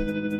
Thank 0.00 0.32
you. 0.32 0.39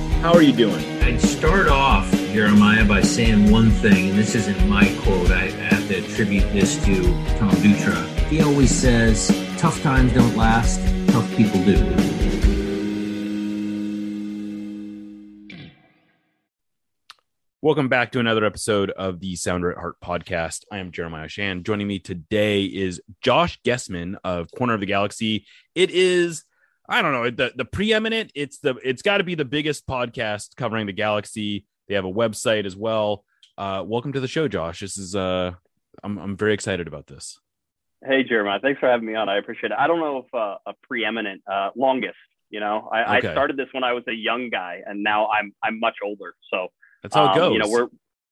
how 0.21 0.31
are 0.33 0.43
you 0.43 0.53
doing? 0.53 0.85
I'd 1.01 1.19
start 1.19 1.67
off, 1.67 2.11
Jeremiah, 2.11 2.85
by 2.85 3.01
saying 3.01 3.49
one 3.49 3.71
thing, 3.71 4.11
and 4.11 4.19
this 4.19 4.35
isn't 4.35 4.69
my 4.69 4.95
quote. 5.01 5.31
I 5.31 5.49
have 5.49 5.87
to 5.87 5.95
attribute 5.95 6.43
this 6.53 6.75
to 6.85 7.01
Tom 7.39 7.49
Dutra. 7.55 8.05
He 8.27 8.39
always 8.39 8.69
says, 8.69 9.29
tough 9.57 9.81
times 9.81 10.13
don't 10.13 10.37
last, 10.37 10.79
tough 11.07 11.27
people 11.35 11.63
do. 11.65 11.75
Welcome 17.63 17.89
back 17.89 18.11
to 18.11 18.19
another 18.19 18.45
episode 18.45 18.91
of 18.91 19.21
the 19.21 19.35
Sounder 19.35 19.71
at 19.71 19.79
Heart 19.79 20.01
podcast. 20.03 20.65
I 20.71 20.77
am 20.77 20.91
Jeremiah 20.91 21.25
Oshan. 21.25 21.63
Joining 21.63 21.87
me 21.87 21.97
today 21.97 22.65
is 22.65 23.01
Josh 23.21 23.59
Gessman 23.63 24.17
of 24.23 24.51
Corner 24.51 24.75
of 24.75 24.81
the 24.81 24.85
Galaxy. 24.85 25.47
It 25.73 25.89
is, 25.89 26.43
I 26.89 27.01
don't 27.01 27.13
know, 27.13 27.29
the 27.29 27.53
the 27.55 27.65
preeminent. 27.65 28.31
It's 28.35 28.59
the 28.59 28.75
it's 28.83 29.01
got 29.01 29.17
to 29.17 29.23
be 29.23 29.35
the 29.35 29.45
biggest 29.45 29.87
podcast 29.87 30.55
covering 30.55 30.87
the 30.87 30.93
galaxy. 30.93 31.65
They 31.87 31.95
have 31.95 32.05
a 32.05 32.11
website 32.11 32.65
as 32.65 32.75
well. 32.75 33.23
Uh, 33.57 33.83
welcome 33.85 34.13
to 34.13 34.19
the 34.19 34.27
show, 34.27 34.47
Josh. 34.47 34.79
This 34.79 34.97
is 34.97 35.15
uh, 35.15 35.51
I'm 36.03 36.17
I'm 36.17 36.37
very 36.37 36.53
excited 36.53 36.87
about 36.87 37.07
this. 37.07 37.39
Hey, 38.03 38.23
Jeremiah. 38.23 38.59
Thanks 38.59 38.79
for 38.79 38.89
having 38.89 39.05
me 39.05 39.15
on. 39.15 39.29
I 39.29 39.37
appreciate 39.37 39.71
it. 39.71 39.77
I 39.77 39.85
don't 39.87 39.99
know 39.99 40.25
if 40.25 40.33
uh, 40.33 40.57
a 40.65 40.73
preeminent, 40.83 41.43
uh, 41.49 41.69
longest. 41.75 42.15
You 42.49 42.59
know, 42.59 42.89
I, 42.91 43.17
Okay. 43.17 43.27
I 43.29 43.31
started 43.31 43.57
this 43.57 43.67
when 43.73 43.83
I 43.83 43.93
was 43.93 44.03
a 44.07 44.13
young 44.13 44.49
guy, 44.49 44.81
and 44.85 45.03
now 45.03 45.27
I'm 45.27 45.53
I'm 45.63 45.79
much 45.79 45.97
older. 46.03 46.33
So 46.51 46.69
That's 47.03 47.15
how 47.15 47.25
it 47.25 47.29
um, 47.29 47.37
goes. 47.37 47.53
You 47.53 47.59
know, 47.59 47.69
we're 47.69 47.87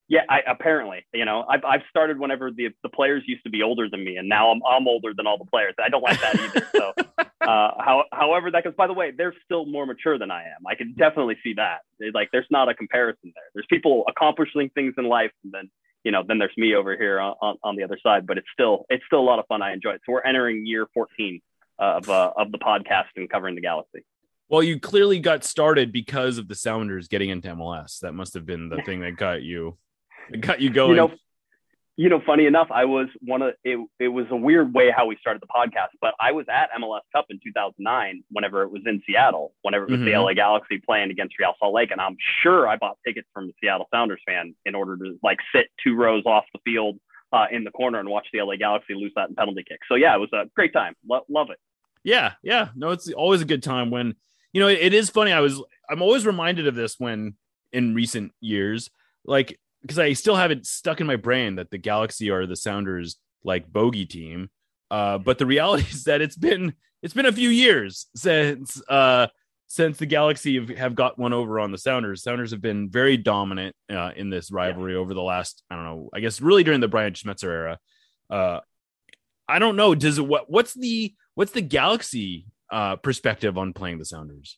yeah. 0.10 0.22
I 0.28 0.40
apparently, 0.48 1.06
you 1.14 1.24
know, 1.24 1.46
I've 1.48 1.64
I've 1.64 1.82
started 1.90 2.20
whenever 2.20 2.52
the 2.52 2.70
the 2.84 2.90
players 2.90 3.24
used 3.28 3.44
to 3.44 3.50
be 3.50 3.62
older 3.62 3.88
than 3.90 4.04
me, 4.04 4.18
and 4.18 4.28
now 4.28 4.50
I'm 4.50 4.60
I'm 4.70 4.88
older 4.88 5.14
than 5.16 5.28
all 5.28 5.38
the 5.38 5.46
players. 5.46 5.76
I 5.82 5.90
don't 5.90 6.02
like 6.02 6.20
that 6.20 6.36
either. 6.40 6.68
So, 6.76 6.94
uh, 7.20 7.26
how 7.42 8.04
however 8.12 8.52
that 8.52 8.64
goes. 8.64 8.74
By 8.76 8.88
the 8.88 8.94
way, 8.94 9.12
they're 9.16 9.36
still 9.46 9.66
more 9.66 9.86
mature 9.86 10.18
than 10.18 10.32
I 10.32 10.42
am. 10.44 10.66
I 10.68 10.76
can 10.76 10.96
definitely 10.98 11.38
see 11.44 11.54
that. 11.54 11.82
Like, 12.14 12.30
there's 12.32 12.48
not 12.50 12.70
a 12.70 12.74
comparison 12.74 13.32
there. 13.36 13.44
There's 13.54 13.68
people 13.70 14.04
accomplishing 14.10 14.70
things 14.72 14.96
in 14.98 15.06
life, 15.06 15.32
and 15.44 15.54
then 15.54 15.70
you 16.04 16.12
know, 16.12 16.24
then 16.28 16.40
there's 16.40 16.56
me 16.58 16.76
over 16.76 16.96
here 16.96 17.20
on, 17.20 17.36
on, 17.42 17.58
on 17.64 17.76
the 17.76 17.84
other 17.84 18.00
side. 18.02 18.26
But 18.26 18.40
it's 18.40 18.48
still 18.52 18.86
it's 18.90 19.04
still 19.06 19.20
a 19.20 19.22
lot 19.22 19.38
of 19.38 19.46
fun. 19.48 19.62
I 19.62 19.74
enjoy 19.74 19.92
it. 19.92 20.02
So 20.06 20.14
we're 20.14 20.22
entering 20.22 20.66
year 20.66 20.88
14 20.94 21.40
of 21.78 22.10
uh, 22.10 22.34
of 22.36 22.52
the 22.52 22.58
podcast 22.58 23.06
and 23.16 23.30
covering 23.30 23.54
the 23.54 23.62
galaxy. 23.62 24.00
well, 24.50 24.64
you 24.64 24.80
clearly 24.80 25.20
got 25.20 25.44
started 25.44 25.92
because 25.92 26.40
of 26.40 26.48
the 26.48 26.56
Sounders 26.56 27.08
getting 27.08 27.30
into 27.30 27.50
MLS. 27.50 28.00
That 28.00 28.14
must 28.14 28.34
have 28.34 28.48
been 28.48 28.70
the 28.70 28.82
thing 28.88 29.02
that 29.02 29.16
got 29.16 29.44
you 29.44 29.78
that 30.32 30.38
got 30.42 30.62
you 30.62 30.70
going. 30.70 30.92
You 30.92 30.96
know, 30.96 31.12
you 31.98 32.08
know, 32.08 32.22
funny 32.26 32.46
enough, 32.46 32.70
I 32.72 32.86
was 32.86 33.08
one 33.22 33.42
of 33.42 33.54
it. 33.66 33.78
It 34.00 34.08
was 34.08 34.26
a 34.30 34.36
weird 34.36 34.74
way 34.74 34.90
how 34.90 35.06
we 35.06 35.18
started 35.20 35.42
the 35.42 35.48
podcast, 35.48 35.90
but 36.00 36.14
I 36.20 36.32
was 36.32 36.46
at 36.50 36.70
MLS 36.80 37.02
Cup 37.14 37.26
in 37.30 37.40
2009 37.44 38.24
whenever 38.32 38.64
it 38.64 38.72
was 38.72 38.84
in 38.86 39.02
Seattle, 39.06 39.54
whenever 39.64 39.84
it 39.86 39.92
was 39.92 40.00
the 40.00 40.12
Mhm. 40.12 40.24
LA 40.24 40.34
Galaxy 40.34 40.78
playing 40.80 41.12
against 41.12 41.38
Real 41.38 41.56
Salt 41.60 41.74
Lake, 41.74 41.92
and 41.92 42.00
I'm 42.00 42.16
sure 42.42 42.68
I 42.70 42.78
bought 42.78 42.98
tickets 43.06 43.28
from 43.34 43.50
a 43.50 43.52
Seattle 43.62 43.88
Sounders 43.94 44.22
fan 44.26 44.56
in 44.66 44.76
order 44.76 44.96
to 44.96 45.20
like 45.24 45.40
sit 45.54 45.68
two 45.84 45.96
rows 45.96 46.24
off 46.26 46.46
the 46.54 46.60
field 46.64 47.00
uh, 47.34 47.48
in 47.52 47.64
the 47.66 47.72
corner 47.72 48.00
and 48.00 48.08
watch 48.10 48.28
the 48.32 48.40
LA 48.42 48.56
Galaxy 48.56 48.94
lose 48.96 49.12
that 49.16 49.36
penalty 49.36 49.64
kick. 49.68 49.80
So 49.90 49.96
yeah, 49.96 50.16
it 50.16 50.20
was 50.20 50.32
a 50.34 50.50
great 50.56 50.72
time. 50.74 50.96
Lo- 51.08 51.26
love 51.30 51.50
it. 51.52 51.58
Yeah, 52.04 52.34
yeah. 52.42 52.70
No, 52.76 52.92
it's 52.92 53.12
always 53.12 53.42
a 53.42 53.46
good 53.46 53.62
time 53.62 53.92
when 53.92 54.16
you 54.54 54.62
know 54.62 54.68
it, 54.70 54.80
it 54.80 54.94
is 54.94 55.10
funny. 55.10 55.34
I 55.34 55.42
was 55.42 55.62
I'm 55.90 56.02
always 56.02 56.26
reminded 56.26 56.66
of 56.66 56.76
this 56.76 56.96
when 56.98 57.36
in 57.74 57.94
recent 57.94 58.32
years, 58.40 58.90
like 59.26 59.60
because 59.82 60.00
I 60.00 60.14
still 60.14 60.36
have 60.36 60.52
it 60.52 60.66
stuck 60.66 61.02
in 61.02 61.08
my 61.08 61.16
brain 61.16 61.56
that 61.56 61.72
the 61.72 61.78
Galaxy 61.78 62.30
are 62.30 62.46
the 62.46 62.56
Sounders 62.56 63.18
like 63.44 63.72
bogey 63.72 64.06
team. 64.06 64.50
Uh, 64.92 65.18
but 65.18 65.38
the 65.38 65.46
reality 65.46 65.86
is 65.92 66.06
that 66.06 66.22
it's 66.22 66.36
been 66.36 66.74
it's 67.02 67.14
been 67.14 67.26
a 67.26 67.32
few 67.32 67.50
years 67.50 68.08
since 68.16 68.82
uh 68.90 69.28
since 69.68 70.00
the 70.00 70.06
Galaxy 70.08 70.60
have, 70.60 70.70
have 70.70 70.96
got 70.96 71.20
one 71.20 71.32
over 71.32 71.60
on 71.60 71.72
the 71.72 71.78
Sounders. 71.78 72.24
Sounders 72.24 72.52
have 72.52 72.62
been 72.62 72.90
very 72.90 73.18
dominant 73.18 73.76
uh, 73.92 74.12
in 74.16 74.32
this 74.32 74.52
rivalry 74.52 74.96
over 74.96 75.14
the 75.14 75.22
last 75.22 75.64
I 75.70 75.76
don't 75.76 75.86
know. 75.86 76.10
I 76.14 76.20
guess 76.20 76.42
really 76.42 76.64
during 76.64 76.82
the 76.82 76.88
Brian 76.88 77.14
Schmetzer 77.14 77.44
era. 77.44 77.80
Uh, 78.30 78.60
I 79.48 79.60
don't 79.60 79.76
know. 79.76 79.96
Does 79.96 80.20
what 80.20 80.50
what's 80.50 80.74
the 80.74 81.14
what's 81.36 81.52
the 81.52 81.62
Galaxy 81.62 82.46
uh 82.72 82.96
perspective 82.98 83.58
on 83.58 83.74
playing 83.74 84.00
the 84.00 84.06
Sounders? 84.06 84.58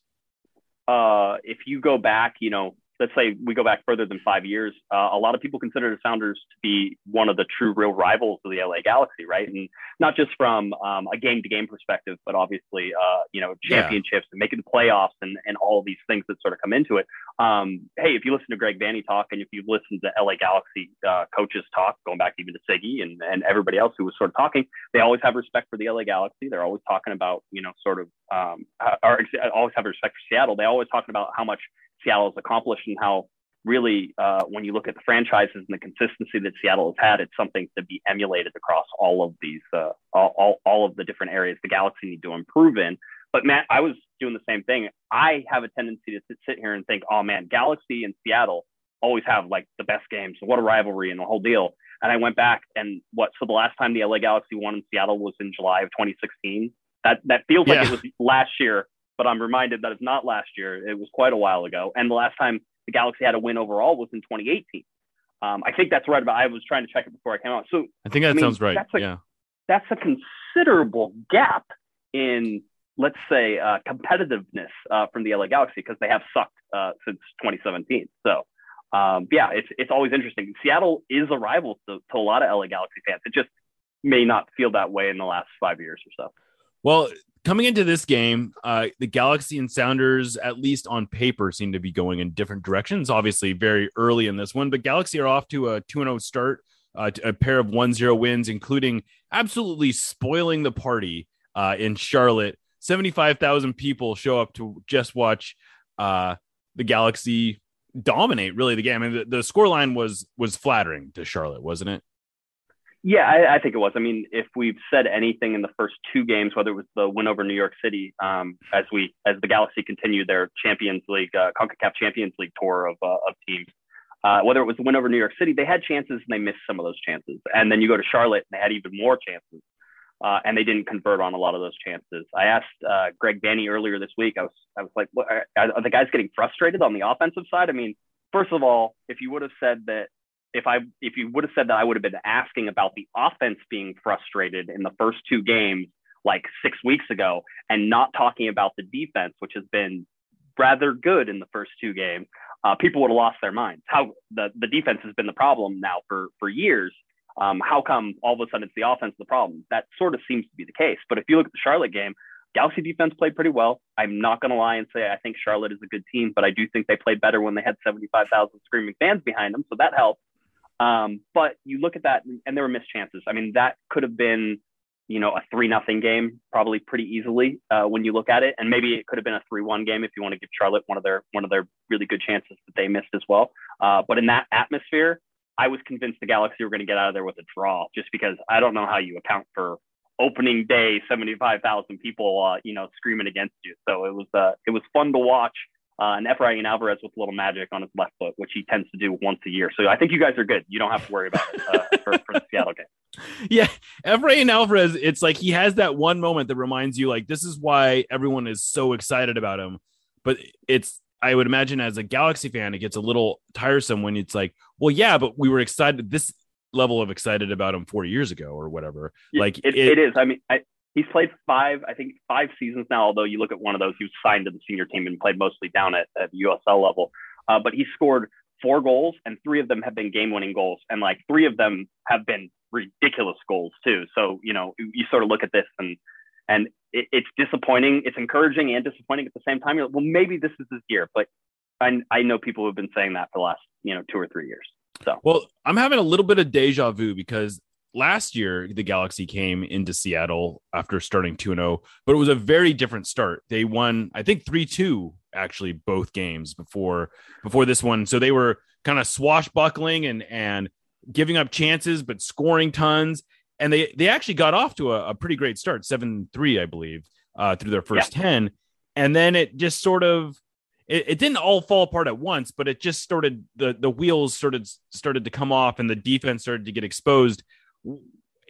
uh, 0.92 1.38
if 1.44 1.60
you 1.66 1.80
go 1.80 1.98
back, 1.98 2.36
you 2.40 2.50
know, 2.50 2.76
let's 3.02 3.12
say 3.16 3.36
we 3.44 3.54
go 3.56 3.64
back 3.64 3.82
further 3.86 4.06
than 4.06 4.20
five 4.24 4.46
years, 4.46 4.74
uh, 4.94 5.10
a 5.12 5.18
lot 5.18 5.34
of 5.36 5.42
people 5.42 5.60
consider 5.60 5.90
the 5.90 5.98
Sounders 6.08 6.40
to 6.52 6.56
be 6.62 6.98
one 7.10 7.28
of 7.30 7.36
the 7.36 7.46
true 7.58 7.74
real 7.76 7.92
rivals 7.92 8.40
of 8.46 8.52
the 8.52 8.60
LA 8.64 8.76
Galaxy, 8.84 9.26
right? 9.26 9.50
And 9.50 9.68
not 10.00 10.16
just 10.16 10.30
from 10.38 10.74
um, 10.76 11.08
a 11.14 11.18
game 11.18 11.42
to 11.42 11.50
game 11.50 11.68
perspective, 11.68 12.18
but 12.26 12.36
obviously, 12.36 12.92
uh, 12.94 13.22
you 13.34 13.42
know, 13.42 13.56
Yeah. 13.64 13.82
championships 13.82 14.28
and 14.32 14.40
making 14.40 14.60
the 14.64 14.70
playoffs 14.72 15.18
and, 15.22 15.36
and 15.46 15.58
all 15.58 15.82
these 15.84 15.98
things 16.08 16.24
that 16.28 16.38
sort 16.42 16.54
of 16.54 16.62
come 16.62 16.74
into 16.74 16.98
it. 16.98 17.08
Um, 17.40 17.90
hey, 17.98 18.16
if 18.16 18.24
you 18.24 18.32
listen 18.32 18.48
to 18.52 18.56
Greg 18.58 18.80
Vanney 18.80 19.04
talk 19.06 19.28
and 19.32 19.42
if 19.42 19.48
you've 19.52 19.68
listened 19.68 20.02
to 20.04 20.12
LA 20.22 20.36
Galaxy 20.40 20.92
uh, 21.08 21.26
coaches 21.36 21.64
talk, 21.74 21.98
going 22.06 22.20
back 22.20 22.36
even 22.38 22.54
to 22.54 22.60
Sigi 22.70 23.02
and, 23.02 23.20
and 23.24 23.44
everybody 23.50 23.78
else 23.80 23.94
who 23.98 24.06
was 24.06 24.14
sort 24.18 24.30
of 24.30 24.36
talking, 24.36 24.66
they 24.94 25.00
always 25.00 25.22
have 25.24 25.36
respect 25.36 25.68
for 25.72 25.78
the 25.78 25.90
LA 25.90 26.04
Galaxy. 26.04 26.50
They're 26.50 26.64
always 26.64 26.82
talking 26.88 27.14
about, 27.14 27.44
you 27.52 27.64
know, 27.64 27.72
sort 27.82 28.00
of, 28.00 28.08
um, 28.32 28.66
uh, 28.80 28.96
or 29.04 29.20
always 29.56 29.74
have 29.76 29.86
respect 29.86 30.14
for 30.16 30.22
Seattle. 30.36 30.56
They 30.56 30.66
always 30.66 30.88
talking 30.92 31.10
about 31.12 31.30
how 31.36 31.44
much 31.44 31.60
Seattle 32.04 32.32
has 32.32 32.34
accomplished 32.38 32.84
and 32.88 32.98
how 33.00 33.28
really, 33.64 34.14
uh, 34.18 34.44
when 34.50 34.66
you 34.66 34.74
look 34.74 34.88
at 34.88 34.96
the 34.96 35.02
franchises 35.06 35.54
and 35.56 35.68
the 35.70 35.78
consistency 35.78 36.40
that 36.40 36.54
Seattle 36.62 36.96
has 36.98 37.06
had, 37.12 37.20
it's 37.20 37.32
something 37.38 37.68
to 37.78 37.84
be 37.84 38.02
emulated 38.08 38.54
across 38.56 38.86
all 39.00 39.24
of 39.24 39.36
these, 39.42 39.62
uh, 39.74 39.90
all, 40.14 40.34
all, 40.38 40.62
all 40.66 40.86
of 40.86 40.96
the 40.96 41.04
different 41.04 41.32
areas 41.34 41.58
the 41.62 41.70
Galaxy 41.70 42.08
need 42.10 42.24
to 42.24 42.34
improve 42.34 42.78
in. 42.78 42.98
But 43.32 43.46
Matt, 43.46 43.66
I 43.70 43.80
was 43.82 43.94
doing 44.20 44.34
the 44.34 44.42
same 44.50 44.64
thing. 44.64 44.90
I 45.12 45.44
have 45.48 45.64
a 45.64 45.70
tendency 45.70 46.12
to 46.14 46.20
sit, 46.28 46.38
sit 46.48 46.60
here 46.60 46.74
and 46.74 46.86
think, 46.86 47.04
oh 47.12 47.24
man, 47.24 47.48
Galaxy 47.50 48.04
and 48.04 48.14
Seattle 48.26 48.66
always 49.02 49.24
have 49.26 49.46
like 49.48 49.68
the 49.78 49.84
best 49.84 50.04
games. 50.10 50.38
What 50.42 50.60
a 50.60 50.62
rivalry 50.62 51.12
and 51.12 51.20
the 51.20 51.24
whole 51.26 51.40
deal. 51.40 51.70
And 52.02 52.12
I 52.12 52.18
went 52.18 52.36
back 52.36 52.62
and 52.76 53.02
what? 53.14 53.30
So 53.40 53.46
the 53.46 53.54
last 53.54 53.76
time 53.78 53.94
the 53.94 54.04
LA 54.04 54.18
Galaxy 54.18 54.56
won 54.56 54.76
in 54.76 54.84
Seattle 54.92 55.20
was 55.20 55.34
in 55.40 55.52
July 55.56 55.82
of 55.82 55.90
2016. 55.90 56.72
That 57.04 57.20
that 57.26 57.44
feels 57.48 57.68
like 57.68 57.78
Yeah. 57.78 57.88
it 57.88 57.92
was 57.92 58.02
last 58.20 58.52
year, 58.60 58.88
but 59.22 59.28
I'm 59.28 59.40
reminded 59.40 59.84
that 59.84 59.92
it's 59.92 60.02
not 60.02 60.26
last 60.26 60.50
year. 60.58 60.90
It 60.90 60.98
was 60.98 61.08
quite 61.14 61.32
a 61.32 61.38
while 61.38 61.66
ago. 61.66 61.92
And 61.96 62.10
the 62.10 62.16
last 62.16 62.36
time 62.40 62.60
the 62.88 62.92
Galaxy 62.92 63.24
had 63.24 63.36
a 63.36 63.40
win 63.40 63.56
overall 63.56 63.96
was 63.96 64.10
in 64.14 64.22
2018. 64.22 64.84
Um, 65.44 65.62
I 65.64 65.74
think 65.74 65.92
that's 65.92 66.08
right. 66.08 66.26
But 66.26 66.32
I 66.32 66.48
was 66.48 66.64
trying 66.68 66.88
to 66.88 66.92
check 66.92 67.06
it 67.06 67.14
before 67.14 67.36
I 67.36 67.38
came 67.38 67.52
out. 67.52 67.66
So 67.70 67.86
I 68.04 68.10
think 68.10 68.24
that 68.24 68.32
I 68.32 68.34
mean, 68.34 68.42
sounds 68.42 68.60
right. 68.60 68.74
that's 68.74 68.92
like- 68.92 69.02
yeah. 69.02 69.18
that's 69.68 69.86
a 69.92 69.96
considerable 69.96 71.14
gap 71.30 71.68
in, 72.14 72.64
let's 72.98 73.20
say, 73.30 73.60
uh, 73.60 73.78
competitiveness 73.88 74.74
uh, 74.90 75.06
from 75.14 75.24
the 75.24 75.36
LA 75.36 75.46
Galaxy 75.46 75.76
because 75.78 75.98
they 76.02 76.08
have 76.08 76.24
sucked 76.34 76.58
uh, 76.76 76.94
since 77.06 77.20
2017. 77.44 78.10
So, 78.26 78.48
um, 78.92 79.28
yeah, 79.32 79.52
it's 79.54 79.68
it's 79.78 79.92
always 79.92 80.14
interesting. 80.14 80.54
Seattle 80.64 81.04
is 81.12 81.28
a 81.30 81.38
rival 81.38 81.80
to, 81.88 82.00
to 82.12 82.18
a 82.18 82.20
lot 82.20 82.42
of 82.42 82.50
LA 82.50 82.66
Galaxy 82.66 83.02
fans. 83.08 83.22
It 83.28 83.36
just 83.36 83.50
may 84.04 84.26
not 84.26 84.50
feel 84.58 84.72
that 84.72 84.92
way 84.92 85.12
in 85.12 85.20
the 85.20 85.26
last 85.26 85.50
five 85.60 85.80
years 85.80 86.02
or 86.08 86.26
so. 86.26 86.34
Well, 86.82 87.10
coming 87.44 87.66
into 87.66 87.84
this 87.84 88.06
game, 88.06 88.54
uh, 88.64 88.88
the 89.00 89.08
Galaxy 89.08 89.58
and 89.58 89.72
Sounders, 89.72 90.38
at 90.38 90.60
least 90.60 90.88
on 90.88 91.08
paper, 91.08 91.52
seem 91.52 91.74
to 91.74 91.80
be 91.80 91.92
going 91.92 92.20
in 92.20 92.32
different 92.32 92.64
directions. 92.64 93.10
Obviously, 93.10 93.54
very 93.54 93.90
early 93.96 94.28
in 94.28 94.38
this 94.38 94.54
one, 94.54 94.70
but 94.70 94.84
Galaxy 94.84 95.20
are 95.20 95.28
off 95.28 95.48
to 95.50 95.70
a 95.70 95.82
2 95.82 96.00
0 96.00 96.18
start, 96.20 96.64
uh, 96.96 97.12
a 97.24 97.34
pair 97.34 97.60
of 97.60 97.70
1 97.70 97.94
0 97.94 98.16
wins, 98.16 98.50
including 98.50 99.04
absolutely 99.32 99.92
spoiling 99.92 100.64
the 100.64 100.72
party 100.72 101.28
uh, 101.56 101.76
in 101.78 101.96
Charlotte. 101.96 102.58
75,000 102.80 103.74
people 103.76 104.16
show 104.16 104.40
up 104.40 104.54
to 104.54 104.82
just 104.88 105.16
watch 105.16 105.56
uh, 105.98 106.36
the 106.76 106.84
Galaxy 106.84 107.62
dominate 108.00 108.56
really 108.56 108.76
the 108.76 108.82
game. 108.82 109.04
I 109.04 109.10
mean, 109.10 109.18
the, 109.18 109.38
the 109.38 109.44
scoreline 109.44 109.96
was 109.96 110.28
was 110.38 110.56
flattering 110.56 111.12
to 111.16 111.26
Charlotte, 111.26 111.62
wasn't 111.64 111.90
it? 111.90 112.04
Yeah, 113.04 113.22
I, 113.28 113.56
I 113.56 113.60
think 113.60 113.74
it 113.76 113.80
was. 113.80 113.94
I 113.96 114.00
mean, 114.00 114.26
if 114.32 114.46
we've 114.56 114.78
said 114.94 115.08
anything 115.08 115.56
in 115.56 115.62
the 115.64 115.70
first 115.78 115.96
two 116.14 116.24
games, 116.26 116.56
whether 116.56 116.72
it 116.72 116.76
was 116.76 116.86
the 116.96 117.10
win 117.10 117.28
over 117.28 117.44
New 117.44 117.56
York 117.56 117.74
City, 117.84 118.14
um, 118.22 118.58
as 118.74 118.86
we 118.92 119.16
as 119.26 119.38
the 119.42 119.48
Galaxy 119.48 119.82
continued 119.84 120.28
their 120.28 120.52
Champions 120.64 121.02
League, 121.08 121.34
uh, 121.36 121.52
Concacaf 121.60 121.96
Champions 121.96 122.34
League 122.38 122.52
tour 122.62 122.86
of 122.88 122.98
uh, 123.02 123.18
of 123.28 123.34
teams, 123.48 123.68
uh, 124.24 124.42
whether 124.42 124.62
it 124.62 124.66
was 124.66 124.78
the 124.78 124.84
win 124.84 124.96
over 124.96 125.10
New 125.10 125.18
York 125.18 125.34
City, 125.40 125.54
they 125.54 125.66
had 125.66 125.82
chances 125.84 126.22
and 126.22 126.28
they 126.30 126.38
missed 126.38 126.60
some 126.68 126.80
of 126.80 126.84
those 126.86 127.00
chances. 127.02 127.40
And 127.56 127.72
then 127.72 127.82
you 127.82 127.88
go 127.88 127.98
to 127.98 128.04
Charlotte 128.04 128.46
and 128.52 128.60
they 128.60 128.62
had 128.62 128.72
even 128.72 128.92
more 128.94 129.18
chances. 129.18 129.62
uh, 130.24 130.40
and 130.46 130.58
they 130.58 130.64
didn't 130.64 130.86
convert 130.88 131.20
on 131.20 131.34
a 131.34 131.38
lot 131.38 131.56
of 131.56 131.62
those 131.62 131.78
chances. 131.86 132.26
I 132.36 132.46
asked 132.46 132.66
uh, 132.88 133.08
Greg 133.20 133.42
Vanney 133.42 133.70
earlier 133.70 134.00
this 134.00 134.12
week. 134.18 134.36
I 134.38 134.44
was 134.44 134.52
I 134.78 134.82
was 134.84 134.92
like, 134.96 135.10
what, 135.14 135.28
are, 135.30 135.46
are 135.58 135.82
the 135.82 135.90
guys 135.90 136.08
getting 136.12 136.30
frustrated 136.36 136.82
on 136.82 136.94
the 136.94 137.08
offensive 137.08 137.44
side? 137.50 137.70
I 137.70 137.74
mean, 137.74 137.96
first 138.32 138.52
of 138.52 138.62
all, 138.64 138.96
if 139.10 139.20
you 139.20 139.32
would 139.32 139.42
have 139.42 139.52
said 139.60 139.84
that 139.88 140.08
if 140.54 140.68
I 140.68 140.78
if 141.02 141.18
you 141.18 141.30
would 141.34 141.44
have 141.44 141.52
said 141.56 141.68
that 141.70 141.78
I 141.78 141.84
would 141.84 141.98
have 141.98 142.04
been 142.04 142.20
asking 142.26 142.68
about 142.68 142.92
the 142.96 143.08
offense 143.16 143.58
being 143.70 143.96
frustrated 144.04 144.70
in 144.70 144.84
the 144.84 144.92
first 144.98 145.20
two 145.28 145.42
games 145.42 145.88
like 146.24 146.44
six 146.64 146.78
weeks 146.84 147.06
ago 147.10 147.42
and 147.70 147.90
not 147.90 148.12
talking 148.16 148.48
about 148.48 148.74
the 148.78 148.84
defense, 148.84 149.34
which 149.40 149.54
has 149.56 149.64
been 149.72 150.06
rather 150.60 150.94
good 150.94 151.30
in 151.30 151.40
the 151.40 151.48
first 151.52 151.72
two 151.80 151.94
games, 151.94 152.28
uh, 152.64 152.76
people 152.76 153.02
would 153.02 153.10
have 153.10 153.16
lost 153.16 153.38
their 153.42 153.52
minds. 153.52 153.82
How 153.88 154.12
the, 154.30 154.50
the 154.56 154.68
defense 154.68 155.00
has 155.04 155.14
been 155.16 155.26
the 155.26 155.34
problem 155.34 155.80
now 155.80 156.02
for 156.08 156.28
for 156.40 156.50
years. 156.50 156.94
Um, 157.40 157.62
how 157.64 157.82
come 157.82 158.16
all 158.22 158.34
of 158.34 158.42
a 158.42 158.52
sudden 158.52 158.66
it's 158.66 158.74
the 158.76 158.88
offense 158.88 159.16
the 159.18 159.26
problem? 159.26 159.66
That 159.72 159.86
sort 159.98 160.14
of 160.16 160.22
seems 160.28 160.44
to 160.46 160.56
be 160.56 160.66
the 160.66 160.74
case. 160.74 161.00
But 161.08 161.18
if 161.18 161.26
you 161.30 161.38
look 161.38 161.46
at 161.46 161.54
the 161.54 161.64
Charlotte 161.64 161.94
game, 161.94 162.14
Galaxy 162.54 162.82
defense 162.82 163.14
played 163.18 163.36
pretty 163.36 163.50
well. 163.50 163.80
I'm 163.98 164.20
not 164.20 164.42
going 164.42 164.52
to 164.52 164.58
lie 164.58 164.76
and 164.76 164.88
say 164.94 165.08
I 165.08 165.18
think 165.18 165.38
Charlotte 165.42 165.72
is 165.72 165.78
a 165.82 165.88
good 165.88 166.04
team, 166.12 166.34
but 166.36 166.44
I 166.44 166.52
do 166.52 166.68
think 166.68 166.88
they 166.88 166.98
played 166.98 167.22
better 167.22 167.40
when 167.40 167.56
they 167.56 167.62
had 167.62 167.76
75,000 167.86 168.60
screaming 168.66 168.96
fans 169.00 169.22
behind 169.24 169.54
them. 169.54 169.64
So 169.70 169.76
that 169.80 169.94
helped. 169.96 170.22
Um, 170.82 171.22
but 171.34 171.52
you 171.64 171.80
look 171.80 171.96
at 171.96 172.04
that 172.04 172.24
and 172.46 172.58
there 172.58 172.64
were 172.64 172.74
missed 172.78 172.90
chances. 172.90 173.22
I 173.28 173.34
mean, 173.34 173.52
that 173.54 173.76
could 173.92 174.04
have 174.04 174.18
been, 174.18 174.60
you 175.08 175.20
know, 175.20 175.32
a 175.40 175.42
three 175.52 175.68
nothing 175.68 176.00
game 176.00 176.40
probably 176.52 176.80
pretty 176.80 177.04
easily 177.04 177.60
uh, 177.70 177.84
when 177.84 178.04
you 178.06 178.14
look 178.14 178.30
at 178.30 178.42
it, 178.48 178.56
and 178.58 178.70
maybe 178.70 178.96
it 178.96 179.06
could 179.06 179.18
have 179.20 179.28
been 179.30 179.40
a 179.42 179.44
three 179.48 179.62
one 179.62 179.86
game 179.86 180.04
if 180.04 180.12
you 180.16 180.24
want 180.24 180.34
to 180.34 180.40
give 180.40 180.50
Charlotte 180.60 180.84
one 180.88 180.98
of 180.98 181.04
their 181.04 181.24
one 181.34 181.44
of 181.44 181.50
their 181.52 181.68
really 181.92 182.08
good 182.08 182.22
chances 182.28 182.58
that 182.66 182.76
they 182.76 182.88
missed 182.88 183.14
as 183.14 183.22
well. 183.30 183.52
Uh, 183.80 184.02
but 184.08 184.18
in 184.18 184.26
that 184.26 184.48
atmosphere, 184.52 185.20
I 185.58 185.68
was 185.68 185.80
convinced 185.86 186.20
the 186.20 186.28
Galaxy 186.28 186.64
were 186.64 186.72
going 186.72 186.80
to 186.80 186.86
get 186.86 186.98
out 186.98 187.10
of 187.10 187.14
there 187.14 187.26
with 187.26 187.38
a 187.38 187.46
draw, 187.56 187.86
just 187.94 188.08
because 188.12 188.38
I 188.50 188.60
don't 188.60 188.74
know 188.74 188.88
how 188.88 188.98
you 188.98 189.18
account 189.18 189.46
for 189.54 189.78
opening 190.20 190.66
day, 190.68 191.02
seventy 191.08 191.36
five 191.36 191.62
thousand 191.62 192.00
people, 192.00 192.44
uh, 192.44 192.60
you 192.64 192.74
know, 192.74 192.88
screaming 192.98 193.28
against 193.28 193.56
you. 193.64 193.76
So 193.88 194.06
it 194.06 194.14
was 194.14 194.28
uh, 194.34 194.54
it 194.66 194.72
was 194.72 194.82
fun 194.94 195.14
to 195.14 195.20
watch 195.20 195.58
uh, 196.02 196.16
and 196.16 196.26
Efrain 196.26 196.66
Alvarez 196.66 196.98
with 197.04 197.12
a 197.16 197.20
little 197.20 197.34
magic 197.34 197.70
on 197.72 197.84
his 197.84 197.92
left 197.96 198.14
foot, 198.18 198.34
which 198.38 198.50
he 198.56 198.64
tends 198.64 198.90
to 198.90 198.98
do 198.98 199.20
once 199.22 199.38
a 199.46 199.52
year. 199.52 199.70
So 199.78 199.88
I 199.88 199.96
think 199.96 200.12
you 200.12 200.20
guys 200.20 200.36
are 200.36 200.44
good. 200.44 200.66
You 200.68 200.80
don't 200.80 200.90
have 200.90 201.06
to 201.06 201.12
worry 201.12 201.28
about 201.28 201.44
it 201.54 201.62
uh, 201.62 201.98
for, 202.04 202.14
for, 202.14 202.34
the 202.34 202.42
Seattle 202.50 202.74
game. 202.74 202.88
Yeah, 203.52 203.68
Efrain 204.04 204.50
Alvarez, 204.50 204.96
it's 204.96 205.22
like 205.22 205.38
he 205.38 205.52
has 205.52 205.76
that 205.76 205.96
one 205.96 206.20
moment 206.20 206.48
that 206.48 206.56
reminds 206.56 206.98
you, 206.98 207.08
like, 207.08 207.28
this 207.28 207.44
is 207.44 207.60
why 207.60 208.06
everyone 208.10 208.48
is 208.48 208.64
so 208.64 208.94
excited 208.94 209.38
about 209.38 209.60
him. 209.60 209.78
But 210.24 210.38
it's, 210.68 211.00
I 211.22 211.36
would 211.36 211.46
imagine 211.46 211.80
as 211.80 211.98
a 211.98 212.04
Galaxy 212.04 212.50
fan, 212.50 212.74
it 212.74 212.80
gets 212.80 212.96
a 212.96 213.02
little 213.02 213.40
tiresome 213.54 214.02
when 214.02 214.18
it's 214.18 214.34
like, 214.34 214.56
well, 214.80 214.90
yeah, 214.90 215.20
but 215.20 215.38
we 215.38 215.50
were 215.50 215.60
excited. 215.60 216.10
This 216.10 216.34
level 216.74 217.00
of 217.00 217.12
excited 217.12 217.52
about 217.52 217.76
him 217.76 217.86
four 217.86 218.06
years 218.06 218.32
ago 218.32 218.48
or 218.48 218.70
whatever. 218.70 219.14
Like 219.34 219.60
it, 219.60 219.76
it, 219.76 220.00
it 220.00 220.00
is. 220.00 220.14
I 220.16 220.26
mean, 220.26 220.42
I, 220.50 220.62
he's 220.96 221.06
played 221.12 221.30
five, 221.46 221.80
I 221.88 221.94
think 221.94 222.14
five 222.28 222.50
seasons 222.60 222.88
now. 222.90 223.04
Although 223.06 223.24
you 223.24 223.40
look 223.40 223.52
at 223.52 223.60
one 223.60 223.76
of 223.76 223.80
those, 223.80 223.94
he 223.98 224.06
was 224.06 224.12
signed 224.24 224.46
to 224.46 224.52
the 224.52 224.60
senior 224.68 224.86
team 224.86 225.08
and 225.08 225.20
played 225.20 225.38
mostly 225.38 225.70
down 225.70 225.96
at, 225.96 226.08
at 226.22 226.32
USL 226.34 226.84
level. 226.84 227.12
Uh, 227.48 227.60
but 227.64 227.74
he 227.74 227.86
scored 227.96 228.30
four 228.62 228.82
goals, 228.82 229.16
and 229.26 229.38
three 229.44 229.60
of 229.60 229.68
them 229.68 229.82
have 229.82 229.96
been 229.96 230.12
game-winning 230.12 230.54
goals, 230.54 230.80
and 230.90 231.02
like 231.02 231.20
three 231.28 231.46
of 231.46 231.58
them 231.58 231.88
have 232.08 232.26
been 232.26 232.50
ridiculous 232.72 233.38
goals 233.48 233.72
too. 233.84 234.06
So 234.16 234.40
you 234.44 234.54
know, 234.54 234.74
you, 234.78 235.06
sort 235.10 235.24
of 235.24 235.30
look 235.30 235.44
at 235.44 235.52
this 235.52 235.66
and 235.80 235.98
and 236.48 236.68
it, 236.94 237.08
it's 237.12 237.28
disappointing. 237.38 238.04
It's 238.06 238.18
encouraging 238.18 238.76
and 238.76 238.84
disappointing 238.84 239.26
at 239.28 239.34
the 239.34 239.42
same 239.48 239.60
time. 239.60 239.78
You're 239.78 239.86
like, 239.86 239.96
well, 239.96 240.06
maybe 240.06 240.38
this 240.38 240.52
is 240.60 240.68
his 240.72 240.82
year, 240.88 241.10
but 241.14 241.28
I 241.80 241.90
I 242.10 242.22
know 242.22 242.38
people 242.38 242.66
have 242.66 242.76
been 242.76 242.90
saying 242.96 243.14
that 243.14 243.30
for 243.34 243.40
the 243.40 243.44
last 243.44 243.62
you 243.84 243.96
know 243.96 244.04
two 244.12 244.18
or 244.18 244.28
three 244.28 244.48
years. 244.48 244.68
So 245.04 245.20
well, 245.24 245.46
I'm 245.66 245.78
having 245.78 246.00
a 246.00 246.04
little 246.04 246.26
bit 246.26 246.40
of 246.40 246.52
deja 246.52 246.92
vu 246.92 247.16
because 247.16 247.60
last 247.94 248.36
year 248.36 248.70
the 248.74 248.84
Galaxy 248.84 249.26
came 249.26 249.64
into 249.64 249.94
Seattle 249.94 250.62
after 250.74 251.00
starting 251.00 251.36
2-0, 251.36 251.80
but 252.06 252.14
it 252.14 252.18
was 252.18 252.30
a 252.30 252.36
very 252.36 252.74
different 252.74 253.08
start. 253.08 253.44
They 253.50 253.64
won, 253.64 254.12
I 254.14 254.24
think 254.24 254.46
3-2 254.46 255.14
actually 255.34 255.72
both 255.72 256.14
games 256.14 256.54
before 256.54 257.10
before 257.44 257.66
this 257.66 257.82
one. 257.82 258.06
So 258.06 258.20
they 258.20 258.32
were 258.32 258.60
kind 258.84 259.00
of 259.00 259.08
swashbuckling 259.08 260.06
and 260.06 260.24
and 260.24 260.70
giving 261.12 261.38
up 261.38 261.50
chances 261.50 262.04
but 262.04 262.22
scoring 262.22 262.72
tons 262.72 263.24
and 263.60 263.72
they 263.72 263.94
they 263.98 264.10
actually 264.10 264.34
got 264.34 264.54
off 264.54 264.76
to 264.76 264.92
a, 264.92 265.10
a 265.10 265.16
pretty 265.16 265.36
great 265.36 265.58
start, 265.58 265.84
7-3 265.84 266.62
I 266.62 266.66
believe, 266.66 267.08
uh, 267.38 267.56
through 267.56 267.72
their 267.72 267.82
first 267.82 268.16
yeah. 268.16 268.24
10. 268.24 268.52
And 268.96 269.16
then 269.16 269.36
it 269.36 269.56
just 269.56 269.82
sort 269.82 270.04
of 270.04 270.36
it, 270.88 271.06
it, 271.08 271.20
didn't 271.20 271.38
all 271.38 271.62
fall 271.62 271.84
apart 271.84 272.08
at 272.08 272.18
once, 272.18 272.52
but 272.52 272.68
it 272.68 272.82
just 272.82 273.02
started 273.02 273.46
the 273.56 273.76
the 273.80 273.90
wheels 273.90 274.36
started 274.36 274.68
started 274.90 275.24
to 275.24 275.30
come 275.30 275.52
off 275.52 275.80
and 275.80 275.90
the 275.90 275.96
defense 275.96 276.42
started 276.42 276.66
to 276.66 276.72
get 276.72 276.84
exposed 276.84 277.44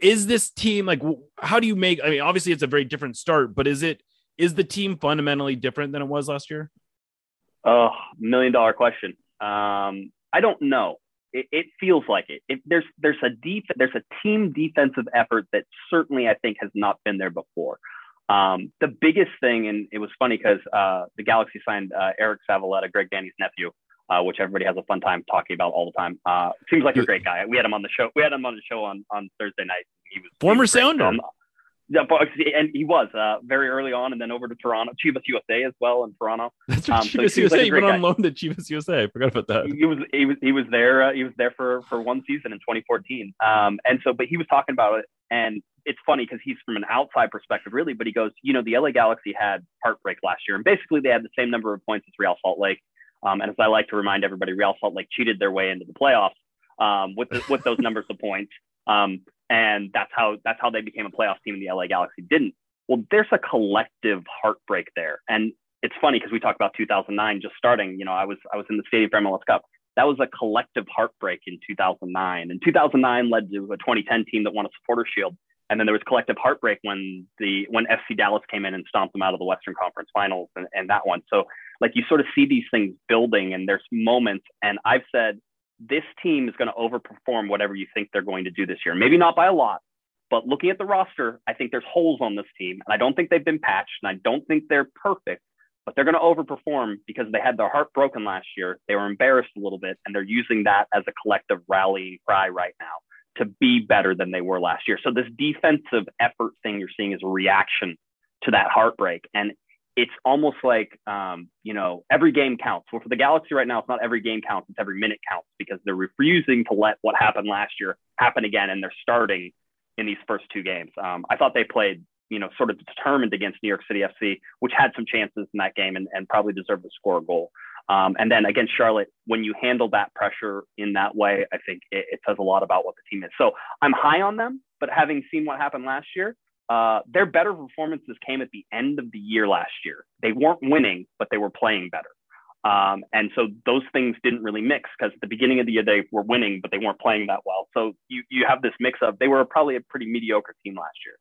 is 0.01 0.28
this 0.28 0.50
team 0.50 0.86
like 0.86 1.01
how 1.39 1.60
do 1.60 1.68
you 1.68 1.75
make 1.75 2.00
i 2.04 2.10
mean 2.10 2.22
obviously 2.22 2.51
it's 2.51 2.63
a 2.63 2.68
very 2.68 2.83
different 2.83 3.16
start 3.16 3.54
but 3.54 3.68
is 3.68 3.83
it 3.83 4.01
is 4.38 4.56
the 4.56 4.63
team 4.63 4.98
fundamentally 4.98 5.56
different 5.56 5.94
than 5.94 6.01
it 6.01 6.07
was 6.07 6.28
last 6.28 6.50
year? 6.50 6.72
Oh 7.66 7.92
million 8.19 8.51
dollar 8.51 8.74
question. 8.74 9.12
Um 9.39 10.12
i 10.33 10.39
don't 10.39 10.62
know. 10.62 10.98
It, 11.33 11.45
it 11.51 11.66
feels 11.80 12.04
like 12.10 12.25
it. 12.28 12.62
there's 12.66 12.83
there's 12.98 13.22
a 13.24 13.30
deep 13.30 13.66
there's 13.75 13.95
a 13.95 14.04
team 14.22 14.51
defensive 14.51 15.07
effort 15.13 15.48
that 15.54 15.66
certainly 15.89 16.27
i 16.27 16.34
think 16.42 16.57
has 16.60 16.72
not 16.74 16.98
been 17.06 17.18
there 17.18 17.30
before. 17.30 17.80
Um, 18.30 18.72
the 18.80 18.88
biggest 18.88 19.31
thing, 19.42 19.68
and 19.68 19.89
it 19.92 19.98
was 19.98 20.10
funny 20.18 20.38
because 20.38 20.60
uh, 20.72 21.06
the 21.18 21.24
Galaxy 21.24 21.60
signed 21.68 21.92
uh, 21.92 22.12
Eric 22.18 22.39
Zavaleta, 22.50 22.89
Greg 22.89 23.10
Vanney's 23.10 23.34
nephew, 23.38 23.72
uh, 24.12 24.22
which 24.22 24.38
everybody 24.40 24.66
has 24.66 24.75
a 24.78 24.84
fun 24.84 25.00
time 25.00 25.24
talking 25.30 25.54
about 25.54 25.72
all 25.72 25.86
the 25.86 25.98
time. 25.98 26.19
Uh, 26.25 26.52
seems 26.69 26.84
like 26.84 26.98
a 26.98 27.06
great 27.06 27.24
guy. 27.24 27.46
We 27.48 27.56
had 27.58 27.66
him 27.66 27.74
on 27.74 27.81
the 27.81 27.90
show. 27.90 28.10
We 28.16 28.22
had 28.22 28.34
him 28.34 28.46
on 28.46 28.56
the 28.56 28.62
show 28.69 28.84
on, 28.84 29.06
on 29.10 29.30
Thursday 29.40 29.63
night. 29.63 29.86
He 30.12 30.19
was 30.19 30.30
former 30.40 30.68
Sounder. 30.68 31.06
Um, 31.06 31.22
yeah, 31.88 32.04
and 32.56 32.69
he 32.74 32.86
was 32.86 33.10
uh, 33.13 33.40
very 33.44 33.68
early 33.68 33.92
on, 33.92 34.13
and 34.13 34.22
then 34.22 34.31
over 34.31 34.48
to 34.48 34.56
Toronto, 34.56 34.94
Chivas 34.94 35.24
USA 35.25 35.63
as 35.63 35.74
well 35.81 36.06
in 36.06 36.13
Toronto. 36.13 36.54
That's 36.68 36.88
right, 36.88 37.02
um, 37.02 37.08
Chivas 37.08 37.31
so 37.34 37.42
USA. 37.42 37.58
Like 37.58 37.66
he 37.66 37.72
went 37.72 37.86
on 37.86 38.02
loan 38.02 38.16
to 38.24 38.31
Chivas 38.31 38.69
USA. 38.69 39.04
I 39.04 39.08
forgot 39.08 39.30
about 39.30 39.48
that. 39.48 39.66
He 39.66 39.86
was 39.86 39.98
he 40.13 40.25
was 40.25 40.38
he 40.42 40.52
was 40.54 40.66
there. 40.72 41.04
Uh, 41.04 41.13
he 41.13 41.25
was 41.25 41.34
there 41.38 41.52
for 41.52 41.81
for 41.90 42.02
one 42.02 42.24
season 42.25 42.54
in 42.54 42.60
2014. 42.60 43.34
Um, 43.46 43.80
and 43.84 44.00
so, 44.06 44.13
but 44.13 44.28
he 44.28 44.38
was 44.38 44.48
talking 44.48 44.72
about 44.72 45.00
it, 45.00 45.06
and 45.31 45.62
it's 45.86 46.00
funny 46.06 46.24
because 46.24 46.40
he's 46.46 46.56
from 46.66 46.78
an 46.78 46.86
outside 46.90 47.30
perspective, 47.30 47.74
really. 47.74 47.94
But 47.94 48.08
he 48.08 48.13
goes, 48.13 48.31
you 48.42 48.54
know, 48.54 48.62
the 48.63 48.78
LA 48.78 48.92
Galaxy 48.92 49.34
had 49.38 49.66
heartbreak 49.84 50.19
last 50.24 50.44
year, 50.48 50.56
and 50.56 50.63
basically 50.63 51.02
they 51.02 51.10
had 51.10 51.24
the 51.24 51.30
same 51.38 51.50
number 51.50 51.74
of 51.74 51.86
points 51.86 52.06
as 52.08 52.13
Real 52.18 52.38
Salt 52.42 52.58
Lake. 52.58 52.80
Um, 53.23 53.41
and 53.41 53.50
as 53.50 53.56
I 53.59 53.68
like 53.68 53.88
to 53.89 53.95
remind 53.95 54.23
everybody, 54.23 54.53
Real 54.53 54.75
Salt 54.79 54.95
Lake 54.95 55.07
cheated 55.12 55.39
their 55.39 55.51
way 55.51 55.69
into 55.69 55.85
the 55.85 55.94
playoffs 55.94 56.31
um, 56.79 57.15
with 57.15 57.29
the, 57.29 57.44
with 57.50 57.63
those 57.63 57.77
numbers 57.79 58.06
of 58.09 58.18
points, 58.19 58.51
um, 58.88 59.21
and 59.50 59.91
that's 59.94 60.12
how 60.13 60.38
that's 60.44 60.59
how 60.62 60.69
they 60.69 60.81
became 60.81 61.06
a 61.06 61.12
playoff 61.12 61.35
team. 61.45 61.56
And 61.56 61.63
the 61.63 61.73
LA 61.73 61.88
Galaxy 61.88 62.23
didn't. 62.27 62.56
Well, 62.88 63.03
there's 63.12 63.27
a 63.31 63.38
collective 63.38 64.23
heartbreak 64.41 64.88
there, 64.95 65.19
and 65.29 65.53
it's 65.83 65.94
funny 66.01 66.19
because 66.19 66.31
we 66.31 66.39
talk 66.39 66.56
about 66.56 66.73
2009 66.77 67.41
just 67.41 67.56
starting. 67.57 68.00
You 68.00 68.06
know, 68.06 68.13
I 68.13 68.25
was 68.25 68.38
I 68.51 68.57
was 68.57 68.65
in 68.69 68.77
the 68.77 68.83
stadium 68.88 69.09
for 69.09 69.21
MLS 69.21 69.45
Cup. 69.45 69.63
That 69.97 70.07
was 70.07 70.17
a 70.22 70.27
collective 70.27 70.86
heartbreak 70.93 71.41
in 71.46 71.60
2009, 71.67 72.51
and 72.51 72.62
2009 72.63 73.29
led 73.29 73.51
to 73.51 73.74
a 73.74 73.77
2010 73.77 74.25
team 74.31 74.43
that 74.46 74.53
won 74.53 74.65
a 74.65 74.69
Supporter 74.81 75.05
Shield. 75.13 75.36
And 75.69 75.79
then 75.79 75.88
there 75.88 75.93
was 75.93 76.01
collective 76.05 76.36
heartbreak 76.38 76.79
when 76.81 77.27
the 77.39 77.65
when 77.69 77.86
FC 77.86 78.17
Dallas 78.17 78.43
came 78.51 78.65
in 78.65 78.74
and 78.74 78.84
stomped 78.89 79.13
them 79.13 79.22
out 79.22 79.34
of 79.34 79.39
the 79.39 79.46
Western 79.46 79.74
Conference 79.79 80.10
Finals 80.13 80.50
and, 80.55 80.67
and 80.74 80.89
that 80.89 81.07
one. 81.07 81.22
So 81.29 81.46
like 81.81 81.91
you 81.95 82.03
sort 82.07 82.21
of 82.21 82.27
see 82.33 82.45
these 82.45 82.63
things 82.71 82.93
building 83.09 83.53
and 83.53 83.67
there's 83.67 83.83
moments. 83.91 84.45
And 84.61 84.79
I've 84.85 85.01
said 85.13 85.39
this 85.79 86.03
team 86.21 86.47
is 86.47 86.55
going 86.55 86.69
to 86.69 86.73
overperform 86.79 87.50
whatever 87.50 87.75
you 87.75 87.88
think 87.93 88.09
they're 88.13 88.21
going 88.21 88.45
to 88.45 88.51
do 88.51 88.65
this 88.65 88.77
year. 88.85 88.93
Maybe 88.93 89.17
not 89.17 89.35
by 89.35 89.47
a 89.47 89.53
lot, 89.53 89.81
but 90.29 90.47
looking 90.47 90.69
at 90.69 90.77
the 90.77 90.85
roster, 90.85 91.41
I 91.47 91.53
think 91.53 91.71
there's 91.71 91.83
holes 91.91 92.19
on 92.21 92.35
this 92.35 92.45
team. 92.57 92.81
And 92.85 92.93
I 92.93 92.97
don't 92.97 93.15
think 93.15 93.29
they've 93.29 93.43
been 93.43 93.59
patched 93.59 93.91
and 94.03 94.09
I 94.09 94.19
don't 94.23 94.45
think 94.47 94.65
they're 94.69 94.88
perfect, 95.03 95.41
but 95.85 95.95
they're 95.95 96.05
going 96.05 96.15
to 96.15 96.19
overperform 96.19 96.97
because 97.07 97.25
they 97.31 97.39
had 97.39 97.57
their 97.57 97.69
heart 97.69 97.91
broken 97.93 98.23
last 98.23 98.47
year. 98.55 98.79
They 98.88 98.95
were 98.95 99.07
embarrassed 99.07 99.51
a 99.57 99.59
little 99.59 99.79
bit 99.79 99.97
and 100.05 100.13
they're 100.13 100.21
using 100.21 100.63
that 100.65 100.88
as 100.93 101.03
a 101.07 101.11
collective 101.23 101.59
rallying 101.67 102.19
cry 102.27 102.50
right 102.50 102.75
now 102.79 102.93
to 103.38 103.45
be 103.59 103.79
better 103.79 104.13
than 104.13 104.29
they 104.29 104.41
were 104.41 104.59
last 104.59 104.88
year. 104.88 105.00
So 105.03 105.11
this 105.11 105.25
defensive 105.38 106.07
effort 106.19 106.51
thing 106.61 106.79
you're 106.79 106.89
seeing 106.95 107.13
is 107.13 107.21
a 107.23 107.27
reaction 107.27 107.97
to 108.43 108.51
that 108.51 108.67
heartbreak. 108.69 109.27
And 109.33 109.53
it's 109.95 110.12
almost 110.24 110.57
like 110.63 110.98
um, 111.07 111.50
you 111.63 111.74
know 111.74 112.03
every 112.12 112.31
game 112.31 112.57
counts. 112.57 112.88
Well, 112.91 113.01
for 113.01 113.10
the 113.10 113.15
Galaxy 113.15 113.55
right 113.55 113.67
now, 113.67 113.79
it's 113.79 113.89
not 113.89 114.03
every 114.03 114.21
game 114.21 114.41
counts; 114.41 114.69
it's 114.69 114.79
every 114.79 115.00
minute 115.00 115.19
counts 115.29 115.48
because 115.57 115.79
they're 115.86 115.95
refusing 115.95 116.65
to 116.69 116.74
let 116.74 116.98
what 117.01 117.15
happened 117.17 117.48
last 117.48 117.74
year 117.79 117.98
happen 118.17 118.45
again, 118.45 118.69
and 118.69 118.81
they're 118.81 118.93
starting 119.01 119.51
in 119.98 120.05
these 120.05 120.17
first 120.27 120.45
two 120.53 120.63
games. 120.63 120.91
Um, 121.01 121.25
I 121.29 121.36
thought 121.36 121.53
they 121.53 121.63
played 121.63 122.03
you 122.29 122.39
know 122.39 122.50
sort 122.57 122.69
of 122.69 122.77
determined 122.86 123.33
against 123.33 123.60
New 123.62 123.69
York 123.69 123.81
City 123.88 124.01
FC, 124.01 124.39
which 124.60 124.71
had 124.75 124.91
some 124.95 125.05
chances 125.05 125.48
in 125.53 125.57
that 125.57 125.75
game 125.75 125.95
and, 125.95 126.07
and 126.13 126.27
probably 126.27 126.53
deserved 126.53 126.83
to 126.83 126.89
score 126.95 127.17
a 127.17 127.21
goal. 127.21 127.51
Um, 127.89 128.15
and 128.19 128.31
then 128.31 128.45
against 128.45 128.75
Charlotte, 128.77 129.10
when 129.25 129.43
you 129.43 129.53
handle 129.60 129.89
that 129.89 130.13
pressure 130.13 130.63
in 130.77 130.93
that 130.93 131.15
way, 131.15 131.45
I 131.51 131.57
think 131.65 131.81
it, 131.91 132.05
it, 132.12 132.19
says 132.25 132.38
a 132.39 132.43
lot 132.43 132.63
about 132.63 132.86
what 132.86 132.95
the 132.95 133.01
team 133.10 133.24
is. 133.24 133.31
So 133.38 133.51
I'm 133.81 133.91
high 133.91 134.21
on 134.21 134.38
them, 134.38 134.62
but 134.79 134.89
having 134.89 135.24
seen 135.31 135.45
what 135.45 135.60
happened 135.60 135.83
last 135.83 136.07
year, 136.15 136.36
uh, 136.72 136.98
their 137.16 137.25
better 137.38 137.54
performances 137.54 138.16
came 138.28 138.40
at 138.46 138.50
the 138.51 138.63
end 138.82 138.94
of 139.00 139.08
the 139.16 139.20
year 139.34 139.46
last 139.58 139.72
year. 139.88 140.00
They 140.24 140.32
weren't 140.44 140.60
winning, 140.75 141.00
but 141.20 141.28
they 141.32 141.38
were 141.44 141.50
playing 141.63 141.86
better. 141.98 142.13
Um, 142.74 142.98
and 143.18 143.25
so 143.36 143.42
those 143.66 143.82
things 143.96 144.16
didn't 144.25 144.44
really 144.48 144.62
mix 144.62 144.84
because 144.98 145.12
at 145.18 145.22
the 145.25 145.32
beginning 145.36 145.60
of 145.62 145.66
the 145.68 145.74
year 145.78 145.84
they 145.92 146.01
were 146.12 146.22
winning, 146.34 146.54
but 146.62 146.70
they 146.72 146.78
weren't 146.78 147.00
playing 147.00 147.28
that 147.32 147.42
well. 147.50 147.63
So 147.75 147.94
you, 148.08 148.20
you 148.30 148.46
have 148.51 148.62
this 148.62 148.74
mix 148.80 149.00
of 149.01 149.18
they 149.20 149.28
were 149.28 149.44
probably 149.46 149.75
a 149.75 149.82
pretty 149.92 150.08
mediocre 150.16 150.54
team 150.63 150.75
last 150.86 150.98
year. 151.06 151.16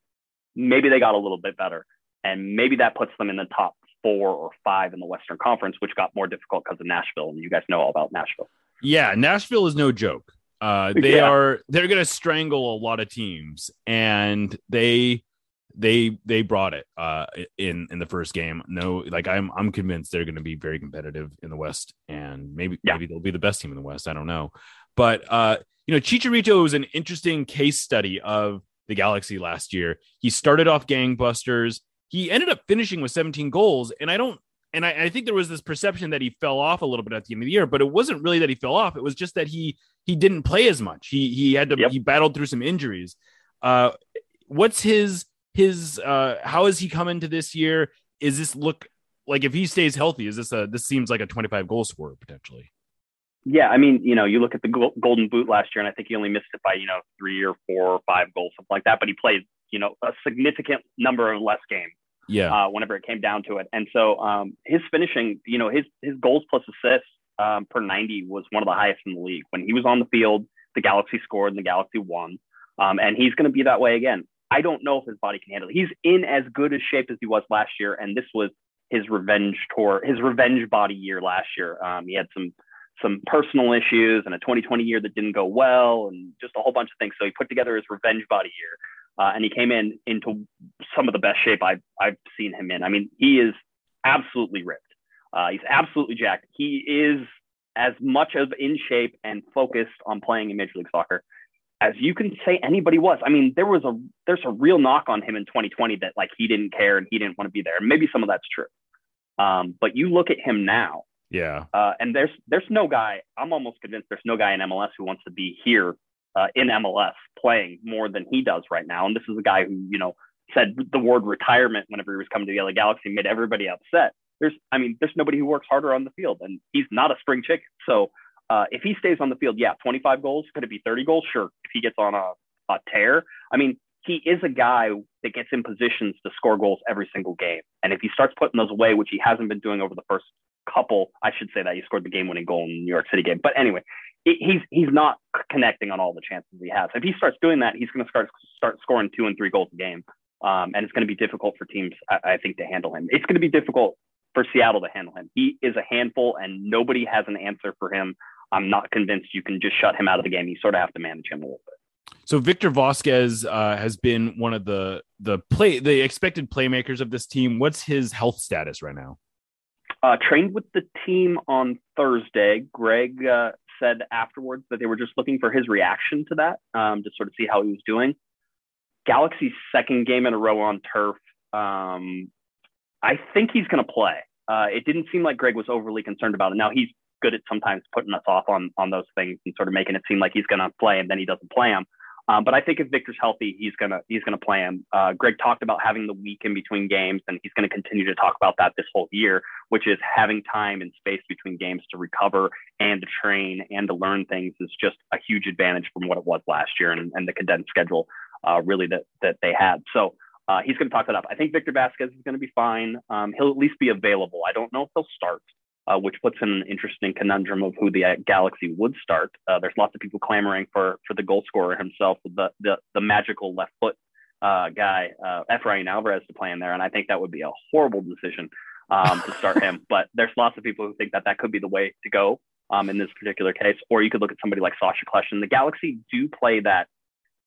maybe 0.55 0.87
they 0.89 0.99
got 0.99 1.15
a 1.15 1.17
little 1.25 1.39
bit 1.47 1.55
better, 1.57 1.81
and 2.23 2.55
maybe 2.55 2.75
that 2.77 2.95
puts 2.95 3.11
them 3.19 3.29
in 3.31 3.37
the 3.37 3.47
top 3.59 3.73
four 4.03 4.29
or 4.29 4.51
five 4.63 4.93
in 4.93 4.99
the 4.99 5.05
Western 5.07 5.37
Conference, 5.41 5.75
which 5.79 5.91
got 5.95 6.09
more 6.15 6.27
difficult 6.27 6.63
because 6.63 6.79
of 6.79 6.85
Nashville, 6.95 7.29
and 7.29 7.39
you 7.39 7.49
guys 7.49 7.63
know 7.69 7.79
all 7.81 7.89
about 7.89 8.11
Nashville. 8.11 8.49
Yeah, 8.83 9.13
Nashville 9.17 9.65
is 9.67 9.75
no 9.75 9.91
joke. 9.91 10.31
Uh, 10.59 10.93
they 10.93 11.15
Yeah. 11.21 11.29
are 11.31 11.61
they're 11.69 11.87
going 11.87 11.97
to 12.07 12.11
strangle 12.19 12.75
a 12.75 12.77
lot 12.87 12.99
of 12.99 13.09
teams, 13.09 13.71
and 13.87 14.55
they 14.69 15.23
they 15.75 16.17
they 16.25 16.41
brought 16.41 16.73
it 16.73 16.85
uh, 16.97 17.25
in 17.57 17.87
in 17.91 17.99
the 17.99 18.05
first 18.05 18.33
game. 18.33 18.61
No, 18.67 19.03
like 19.07 19.27
I'm 19.27 19.51
I'm 19.55 19.71
convinced 19.71 20.11
they're 20.11 20.25
going 20.25 20.35
to 20.35 20.41
be 20.41 20.55
very 20.55 20.79
competitive 20.79 21.31
in 21.43 21.49
the 21.49 21.55
West, 21.57 21.93
and 22.07 22.55
maybe 22.55 22.79
Yeah. 22.83 22.93
maybe 22.93 23.07
they'll 23.07 23.19
be 23.19 23.31
the 23.31 23.39
best 23.39 23.61
team 23.61 23.71
in 23.71 23.75
the 23.75 23.81
West. 23.81 24.07
I 24.07 24.13
don't 24.13 24.27
know, 24.27 24.51
but 24.95 25.23
uh, 25.31 25.57
you 25.87 25.93
know, 25.93 25.99
Chicharito 25.99 26.61
was 26.63 26.73
an 26.73 26.85
interesting 26.93 27.45
case 27.45 27.79
study 27.79 28.21
of 28.21 28.61
the 28.87 28.95
Galaxy 28.95 29.39
last 29.39 29.73
year. 29.73 29.99
He 30.19 30.29
started 30.29 30.67
off 30.67 30.85
gangbusters. 30.87 31.81
He 32.09 32.29
ended 32.29 32.49
up 32.49 32.61
finishing 32.67 33.01
with 33.01 33.11
17 33.11 33.49
goals, 33.49 33.91
and 33.99 34.11
I 34.11 34.17
don't 34.17 34.39
and 34.73 34.85
I, 34.85 35.03
I 35.03 35.09
think 35.09 35.25
there 35.25 35.33
was 35.35 35.49
this 35.49 35.61
perception 35.61 36.11
that 36.11 36.21
he 36.21 36.35
fell 36.39 36.57
off 36.59 36.81
a 36.81 36.85
little 36.85 37.03
bit 37.03 37.13
at 37.13 37.25
the 37.25 37.33
end 37.33 37.43
of 37.43 37.45
the 37.45 37.51
year, 37.51 37.65
but 37.65 37.81
it 37.81 37.91
wasn't 37.91 38.23
really 38.23 38.39
that 38.39 38.47
he 38.49 38.55
fell 38.55 38.75
off. 38.75 38.95
It 38.95 39.03
was 39.03 39.15
just 39.15 39.35
that 39.35 39.47
he 39.47 39.77
he 40.05 40.15
didn't 40.15 40.43
play 40.43 40.67
as 40.69 40.81
much. 40.81 41.07
He 41.09 41.29
he 41.33 41.53
had 41.53 41.69
to 41.69 41.77
Yep. 41.77 41.91
he 41.91 41.99
battled 41.99 42.33
through 42.35 42.45
some 42.47 42.61
injuries. 42.61 43.15
Uh, 43.61 43.91
what's 44.47 44.81
his 44.81 45.25
his 45.53 45.99
uh 45.99 46.39
how 46.43 46.65
has 46.65 46.79
he 46.79 46.89
come 46.89 47.07
into 47.07 47.27
this 47.27 47.55
year? 47.55 47.91
Is 48.19 48.37
this 48.37 48.55
look 48.55 48.87
like 49.27 49.43
if 49.43 49.53
he 49.53 49.65
stays 49.65 49.95
healthy? 49.95 50.27
Is 50.27 50.35
this 50.35 50.51
a 50.51 50.67
this 50.67 50.85
seems 50.85 51.09
like 51.09 51.21
a 51.21 51.25
25 51.25 51.67
goal 51.67 51.83
scorer 51.83 52.15
potentially? 52.19 52.71
Yeah, 53.43 53.69
I 53.69 53.77
mean, 53.77 54.01
you 54.03 54.13
know, 54.13 54.25
you 54.25 54.39
look 54.39 54.53
at 54.53 54.61
the 54.61 54.91
Golden 55.01 55.27
Boot 55.27 55.49
last 55.49 55.69
year, 55.75 55.83
and 55.83 55.91
I 55.91 55.93
think 55.95 56.09
he 56.09 56.15
only 56.15 56.29
missed 56.29 56.45
it 56.53 56.61
by 56.63 56.73
you 56.73 56.85
know 56.85 56.99
three 57.19 57.43
or 57.43 57.55
four 57.67 57.87
or 57.87 57.99
five 58.05 58.33
goals, 58.33 58.53
something 58.55 58.67
like 58.69 58.83
that. 58.83 58.99
But 58.99 59.09
he 59.09 59.15
played 59.19 59.41
you 59.71 59.79
know 59.79 59.95
a 60.03 60.11
significant 60.25 60.83
number 60.97 61.31
of 61.33 61.41
less 61.41 61.59
games. 61.69 61.93
Yeah, 62.27 62.53
uh, 62.53 62.69
whenever 62.69 62.95
it 62.95 63.03
came 63.03 63.19
down 63.19 63.43
to 63.43 63.57
it. 63.57 63.67
And 63.73 63.87
so 63.91 64.17
um, 64.19 64.55
his 64.65 64.81
finishing, 64.91 65.41
you 65.45 65.57
know, 65.57 65.69
his 65.69 65.85
his 66.01 66.15
goals 66.21 66.43
plus 66.49 66.61
assists 66.69 67.07
um, 67.39 67.65
per 67.69 67.81
90 67.81 68.27
was 68.27 68.45
one 68.51 68.61
of 68.63 68.67
the 68.67 68.73
highest 68.73 69.01
in 69.05 69.15
the 69.15 69.21
league. 69.21 69.43
When 69.49 69.65
he 69.65 69.73
was 69.73 69.85
on 69.85 69.99
the 69.99 70.05
field, 70.05 70.45
the 70.75 70.81
Galaxy 70.81 71.19
scored 71.23 71.51
and 71.51 71.57
the 71.57 71.63
Galaxy 71.63 71.97
won. 71.97 72.37
Um, 72.79 72.99
and 72.99 73.17
he's 73.17 73.33
going 73.33 73.45
to 73.45 73.51
be 73.51 73.63
that 73.63 73.81
way 73.81 73.95
again. 73.95 74.27
I 74.51 74.61
don't 74.61 74.83
know 74.83 74.97
if 74.97 75.05
his 75.05 75.17
body 75.17 75.39
can 75.39 75.53
handle 75.53 75.69
it. 75.69 75.73
He's 75.73 75.87
in 76.03 76.25
as 76.25 76.43
good 76.53 76.73
a 76.73 76.79
shape 76.91 77.09
as 77.09 77.17
he 77.21 77.25
was 77.25 77.43
last 77.49 77.71
year, 77.79 77.93
and 77.93 78.15
this 78.15 78.25
was 78.33 78.49
his 78.89 79.07
revenge 79.09 79.55
tour, 79.75 80.01
his 80.05 80.21
revenge 80.21 80.69
body 80.69 80.93
year 80.93 81.21
last 81.21 81.47
year. 81.57 81.81
Um, 81.83 82.05
he 82.05 82.13
had 82.13 82.27
some 82.33 82.53
some 83.01 83.21
personal 83.25 83.71
issues 83.71 84.23
and 84.25 84.35
a 84.35 84.39
2020 84.39 84.83
year 84.83 84.99
that 85.01 85.15
didn't 85.15 85.31
go 85.31 85.45
well, 85.45 86.09
and 86.09 86.33
just 86.41 86.53
a 86.57 86.59
whole 86.59 86.73
bunch 86.73 86.89
of 86.89 86.99
things. 86.99 87.13
So 87.17 87.25
he 87.25 87.31
put 87.31 87.49
together 87.49 87.75
his 87.77 87.85
revenge 87.89 88.23
body 88.29 88.51
year. 88.59 88.77
Uh, 89.17 89.31
and 89.33 89.43
he 89.43 89.49
came 89.49 89.71
in 89.71 89.99
into 90.05 90.45
some 90.95 91.07
of 91.07 91.13
the 91.13 91.19
best 91.19 91.37
shape 91.43 91.63
I've 91.63 91.81
I've 91.99 92.17
seen 92.37 92.53
him 92.53 92.71
in. 92.71 92.83
I 92.83 92.89
mean, 92.89 93.09
he 93.17 93.39
is 93.39 93.53
absolutely 94.05 94.63
ripped. 94.63 94.83
Uh, 95.33 95.49
he's 95.49 95.61
absolutely 95.69 96.15
jacked. 96.15 96.45
He 96.51 96.83
is 96.87 97.25
as 97.77 97.93
much 98.01 98.35
of 98.35 98.53
in 98.59 98.77
shape 98.89 99.17
and 99.23 99.43
focused 99.53 99.91
on 100.05 100.19
playing 100.19 100.49
in 100.49 100.57
Major 100.57 100.73
League 100.75 100.87
Soccer 100.91 101.23
as 101.81 101.95
you 101.99 102.13
can 102.13 102.37
say 102.45 102.59
anybody 102.63 102.99
was. 102.99 103.17
I 103.25 103.29
mean, 103.29 103.53
there 103.55 103.65
was 103.65 103.83
a 103.83 103.99
there's 104.27 104.43
a 104.45 104.51
real 104.51 104.77
knock 104.77 105.05
on 105.07 105.21
him 105.23 105.35
in 105.35 105.45
2020 105.45 105.97
that 105.97 106.13
like 106.15 106.29
he 106.37 106.47
didn't 106.47 106.71
care 106.71 106.97
and 106.97 107.07
he 107.09 107.17
didn't 107.17 107.37
want 107.37 107.47
to 107.47 107.51
be 107.51 107.63
there. 107.63 107.77
And 107.77 107.87
maybe 107.87 108.07
some 108.13 108.23
of 108.23 108.29
that's 108.29 108.47
true. 108.53 108.65
Um, 109.43 109.75
but 109.81 109.95
you 109.95 110.09
look 110.09 110.29
at 110.29 110.37
him 110.39 110.63
now, 110.63 111.03
yeah, 111.31 111.65
uh, 111.73 111.93
and 111.99 112.15
there's 112.15 112.29
there's 112.47 112.63
no 112.69 112.87
guy. 112.87 113.21
I'm 113.37 113.51
almost 113.51 113.81
convinced 113.81 114.07
there's 114.09 114.21
no 114.25 114.37
guy 114.37 114.53
in 114.53 114.59
MLS 114.59 114.89
who 114.97 115.05
wants 115.05 115.23
to 115.25 115.31
be 115.31 115.57
here 115.65 115.95
uh, 116.35 116.47
in 116.53 116.67
MLS 116.67 117.13
playing 117.39 117.79
more 117.83 118.07
than 118.09 118.25
he 118.29 118.43
does 118.43 118.63
right 118.69 118.85
now. 118.85 119.07
And 119.07 119.15
this 119.15 119.23
is 119.27 119.37
a 119.37 119.41
guy 119.41 119.65
who 119.65 119.73
you 119.89 119.97
know 119.97 120.15
said 120.53 120.75
the 120.91 120.99
word 120.99 121.23
retirement 121.23 121.85
whenever 121.89 122.11
he 122.13 122.17
was 122.17 122.27
coming 122.31 122.47
to 122.47 122.53
the 122.53 122.61
LA 122.61 122.73
Galaxy, 122.73 123.09
made 123.09 123.25
everybody 123.25 123.67
upset. 123.67 124.13
There's 124.39 124.53
I 124.71 124.77
mean 124.77 124.97
there's 124.99 125.13
nobody 125.15 125.39
who 125.39 125.45
works 125.45 125.65
harder 125.69 125.95
on 125.95 126.03
the 126.03 126.11
field, 126.11 126.39
and 126.41 126.59
he's 126.73 126.85
not 126.91 127.09
a 127.09 127.15
spring 127.21 127.41
chicken. 127.43 127.65
So 127.87 128.11
uh, 128.51 128.65
if 128.71 128.81
he 128.81 128.95
stays 128.99 129.17
on 129.19 129.29
the 129.29 129.35
field, 129.37 129.55
yeah, 129.57 129.73
25 129.81 130.21
goals. 130.21 130.45
Could 130.53 130.63
it 130.63 130.69
be 130.69 130.81
30 130.83 131.05
goals? 131.05 131.23
Sure. 131.31 131.49
If 131.63 131.71
he 131.73 131.79
gets 131.79 131.95
on 131.97 132.13
a, 132.13 132.31
a 132.69 132.79
tear, 132.91 133.23
I 133.51 133.57
mean 133.57 133.77
he 134.03 134.15
is 134.25 134.39
a 134.43 134.49
guy 134.49 134.89
that 135.23 135.33
gets 135.33 135.49
in 135.51 135.63
positions 135.63 136.15
to 136.25 136.31
score 136.35 136.57
goals 136.57 136.79
every 136.89 137.09
single 137.13 137.35
game. 137.35 137.61
And 137.83 137.93
if 137.93 137.99
he 138.01 138.09
starts 138.13 138.33
putting 138.37 138.57
those 138.57 138.71
away, 138.71 138.93
which 138.95 139.09
he 139.11 139.21
hasn't 139.23 139.47
been 139.47 139.59
doing 139.59 139.79
over 139.79 139.93
the 139.93 140.01
first 140.09 140.25
couple, 140.73 141.11
I 141.23 141.29
should 141.37 141.49
say 141.53 141.61
that 141.63 141.75
he 141.75 141.81
scored 141.85 142.03
the 142.03 142.09
game-winning 142.09 142.45
goal 142.45 142.63
in 142.63 142.69
the 142.69 142.81
New 142.81 142.91
York 142.91 143.05
City 143.11 143.21
game. 143.23 143.39
But 143.41 143.53
anyway, 143.55 143.81
he's 144.25 144.61
he's 144.69 144.89
not 144.91 145.17
connecting 145.51 145.91
on 145.91 145.99
all 145.99 146.13
the 146.13 146.21
chances 146.27 146.49
he 146.59 146.69
has. 146.69 146.89
If 146.95 147.03
he 147.03 147.13
starts 147.17 147.37
doing 147.41 147.59
that, 147.59 147.75
he's 147.75 147.89
going 147.91 148.05
to 148.05 148.09
start 148.09 148.29
start 148.55 148.79
scoring 148.81 149.09
two 149.15 149.27
and 149.27 149.37
three 149.37 149.49
goals 149.49 149.69
a 149.73 149.75
game, 149.75 150.03
um, 150.43 150.71
and 150.73 150.83
it's 150.83 150.91
going 150.91 151.07
to 151.07 151.07
be 151.07 151.15
difficult 151.15 151.55
for 151.57 151.65
teams, 151.65 151.93
I, 152.09 152.33
I 152.33 152.37
think, 152.37 152.57
to 152.57 152.65
handle 152.65 152.95
him. 152.95 153.07
It's 153.09 153.25
going 153.25 153.35
to 153.35 153.41
be 153.41 153.49
difficult 153.49 153.97
for 154.33 154.45
Seattle 154.53 154.81
to 154.81 154.87
handle 154.93 155.13
him. 155.15 155.29
He 155.35 155.57
is 155.61 155.75
a 155.75 155.83
handful, 155.87 156.37
and 156.41 156.69
nobody 156.69 157.05
has 157.05 157.25
an 157.27 157.37
answer 157.37 157.75
for 157.79 157.93
him. 157.93 158.15
I'm 158.51 158.69
not 158.69 158.91
convinced 158.91 159.33
you 159.33 159.41
can 159.41 159.59
just 159.61 159.79
shut 159.79 159.95
him 159.95 160.07
out 160.07 160.19
of 160.19 160.23
the 160.23 160.29
game. 160.29 160.47
You 160.47 160.57
sort 160.61 160.75
of 160.75 160.81
have 160.81 160.93
to 160.93 160.99
manage 160.99 161.25
him 161.31 161.39
a 161.39 161.45
little 161.45 161.61
bit. 161.65 161.75
So 162.25 162.39
Victor 162.39 162.71
Vázquez 162.71 163.45
uh, 163.45 163.77
has 163.77 163.97
been 163.97 164.35
one 164.37 164.53
of 164.53 164.65
the 164.65 165.03
the 165.19 165.39
play 165.49 165.79
the 165.79 166.01
expected 166.01 166.49
playmakers 166.49 167.01
of 167.01 167.09
this 167.09 167.25
team. 167.25 167.59
What's 167.59 167.83
his 167.83 168.11
health 168.11 168.37
status 168.37 168.81
right 168.81 168.95
now? 168.95 169.17
Uh, 170.03 170.17
trained 170.21 170.53
with 170.53 170.65
the 170.73 170.81
team 171.05 171.39
on 171.47 171.77
Thursday. 171.95 172.65
Greg 172.71 173.25
uh, 173.25 173.51
said 173.79 173.99
afterwards 174.11 174.63
that 174.69 174.79
they 174.79 174.85
were 174.85 174.95
just 174.95 175.11
looking 175.17 175.39
for 175.39 175.51
his 175.51 175.67
reaction 175.67 176.25
to 176.29 176.35
that, 176.35 176.59
um, 176.79 177.03
to 177.03 177.09
sort 177.15 177.27
of 177.27 177.33
see 177.37 177.47
how 177.51 177.61
he 177.63 177.69
was 177.71 177.81
doing. 177.85 178.15
Galaxy's 179.05 179.51
second 179.75 180.07
game 180.07 180.25
in 180.25 180.33
a 180.33 180.37
row 180.37 180.61
on 180.61 180.81
turf. 180.93 181.17
Um, 181.53 182.31
I 183.03 183.19
think 183.33 183.51
he's 183.51 183.67
going 183.67 183.83
to 183.83 183.91
play. 183.91 184.15
Uh, 184.47 184.67
it 184.71 184.85
didn't 184.85 185.07
seem 185.11 185.23
like 185.23 185.37
Greg 185.37 185.55
was 185.55 185.67
overly 185.69 186.03
concerned 186.03 186.35
about 186.35 186.51
it. 186.51 186.55
Now 186.55 186.69
he's 186.73 186.89
good 187.21 187.33
at 187.33 187.41
sometimes 187.47 187.83
putting 187.93 188.13
us 188.13 188.23
off 188.27 188.45
on 188.47 188.71
on 188.77 188.89
those 188.89 189.05
things 189.15 189.39
and 189.45 189.53
sort 189.55 189.67
of 189.67 189.73
making 189.73 189.95
it 189.95 190.01
seem 190.07 190.19
like 190.19 190.31
he's 190.33 190.45
going 190.45 190.59
to 190.59 190.69
play 190.79 190.99
and 190.99 191.09
then 191.09 191.17
he 191.17 191.25
doesn't 191.25 191.51
play 191.51 191.69
him. 191.69 191.85
Um, 192.27 192.43
but 192.43 192.53
I 192.53 192.61
think 192.61 192.79
if 192.79 192.87
Victor's 192.89 193.17
healthy, 193.19 193.55
he's 193.59 193.73
gonna 193.79 193.99
he's 194.07 194.23
gonna 194.23 194.37
play 194.37 194.59
him. 194.59 194.85
Uh, 194.93 195.13
Greg 195.13 195.35
talked 195.41 195.63
about 195.63 195.79
having 195.83 196.07
the 196.07 196.13
week 196.13 196.41
in 196.43 196.53
between 196.53 196.87
games, 196.87 197.21
and 197.27 197.39
he's 197.43 197.51
going 197.57 197.67
to 197.67 197.73
continue 197.73 198.05
to 198.05 198.15
talk 198.15 198.35
about 198.39 198.55
that 198.57 198.73
this 198.77 198.85
whole 198.93 199.07
year, 199.11 199.41
which 199.69 199.87
is 199.87 199.97
having 200.15 200.43
time 200.43 200.81
and 200.81 200.91
space 200.97 201.21
between 201.27 201.57
games 201.57 201.81
to 201.91 201.97
recover 201.97 202.49
and 202.79 203.01
to 203.01 203.07
train 203.21 203.65
and 203.71 203.87
to 203.87 203.95
learn 203.95 204.25
things 204.25 204.53
is 204.59 204.69
just 204.79 204.97
a 205.13 205.17
huge 205.27 205.47
advantage 205.47 205.89
from 205.93 206.07
what 206.07 206.17
it 206.17 206.25
was 206.25 206.41
last 206.47 206.71
year 206.79 206.91
and, 206.91 207.11
and 207.15 207.27
the 207.27 207.33
condensed 207.33 207.69
schedule 207.69 208.07
uh, 208.47 208.61
really 208.63 208.87
that 208.87 209.03
that 209.21 209.37
they 209.41 209.53
had. 209.57 209.83
So 209.93 210.13
uh, 210.47 210.61
he's 210.63 210.77
going 210.77 210.89
to 210.89 210.93
talk 210.95 211.07
that 211.07 211.15
up. 211.15 211.25
I 211.29 211.35
think 211.35 211.51
Victor 211.51 211.71
Vázquez 211.71 212.07
is 212.07 212.21
going 212.23 212.33
to 212.33 212.39
be 212.39 212.51
fine. 212.53 212.97
Um, 213.09 213.33
he'll 213.37 213.51
at 213.51 213.57
least 213.57 213.75
be 213.79 213.89
available. 213.89 214.41
I 214.47 214.53
don't 214.53 214.71
know 214.71 214.83
if 214.83 214.89
he'll 214.95 215.07
start 215.15 215.41
uh, 215.91 215.99
which 215.99 216.15
puts 216.21 216.37
in 216.41 216.49
an 216.49 216.63
interesting 216.69 217.13
conundrum 217.15 217.63
of 217.63 217.73
who 217.79 217.91
the 217.91 218.05
uh, 218.05 218.15
Galaxy 218.25 218.73
would 218.77 218.95
start. 219.01 219.31
Uh, 219.47 219.59
there's 219.59 219.73
lots 219.77 219.93
of 219.95 220.01
people 220.01 220.19
clamoring 220.19 220.67
for 220.71 220.97
for 221.07 221.13
the 221.13 221.23
goal 221.23 221.43
scorer 221.47 221.75
himself, 221.75 222.17
the 222.23 222.49
the, 222.59 222.77
the 222.93 223.01
magical 223.01 223.53
left 223.53 223.71
foot 223.79 223.95
uh, 224.41 224.69
guy, 224.69 225.09
uh, 225.25 225.43
Efrain 225.51 225.87
Alvarez, 225.87 226.21
to 226.27 226.33
play 226.33 226.51
in 226.51 226.59
there, 226.59 226.73
and 226.73 226.81
I 226.81 226.89
think 226.89 227.07
that 227.07 227.19
would 227.19 227.31
be 227.31 227.41
a 227.41 227.51
horrible 227.71 228.01
decision 228.01 228.49
um, 228.89 229.21
to 229.25 229.33
start 229.33 229.61
him. 229.61 229.85
But 229.89 230.07
there's 230.13 230.31
lots 230.37 230.57
of 230.57 230.63
people 230.63 230.87
who 230.87 230.93
think 230.95 231.11
that 231.11 231.23
that 231.25 231.37
could 231.37 231.51
be 231.51 231.59
the 231.59 231.67
way 231.67 231.93
to 232.03 232.09
go 232.09 232.39
um, 232.69 232.89
in 232.89 232.97
this 232.97 233.09
particular 233.19 233.53
case. 233.53 233.77
Or 233.89 234.01
you 234.01 234.09
could 234.09 234.21
look 234.21 234.31
at 234.31 234.37
somebody 234.41 234.61
like 234.61 234.73
Sacha 234.79 235.05
Kljestan. 235.13 235.41
The 235.41 235.47
Galaxy 235.47 235.99
do 236.11 236.29
play 236.29 236.61
that 236.61 236.87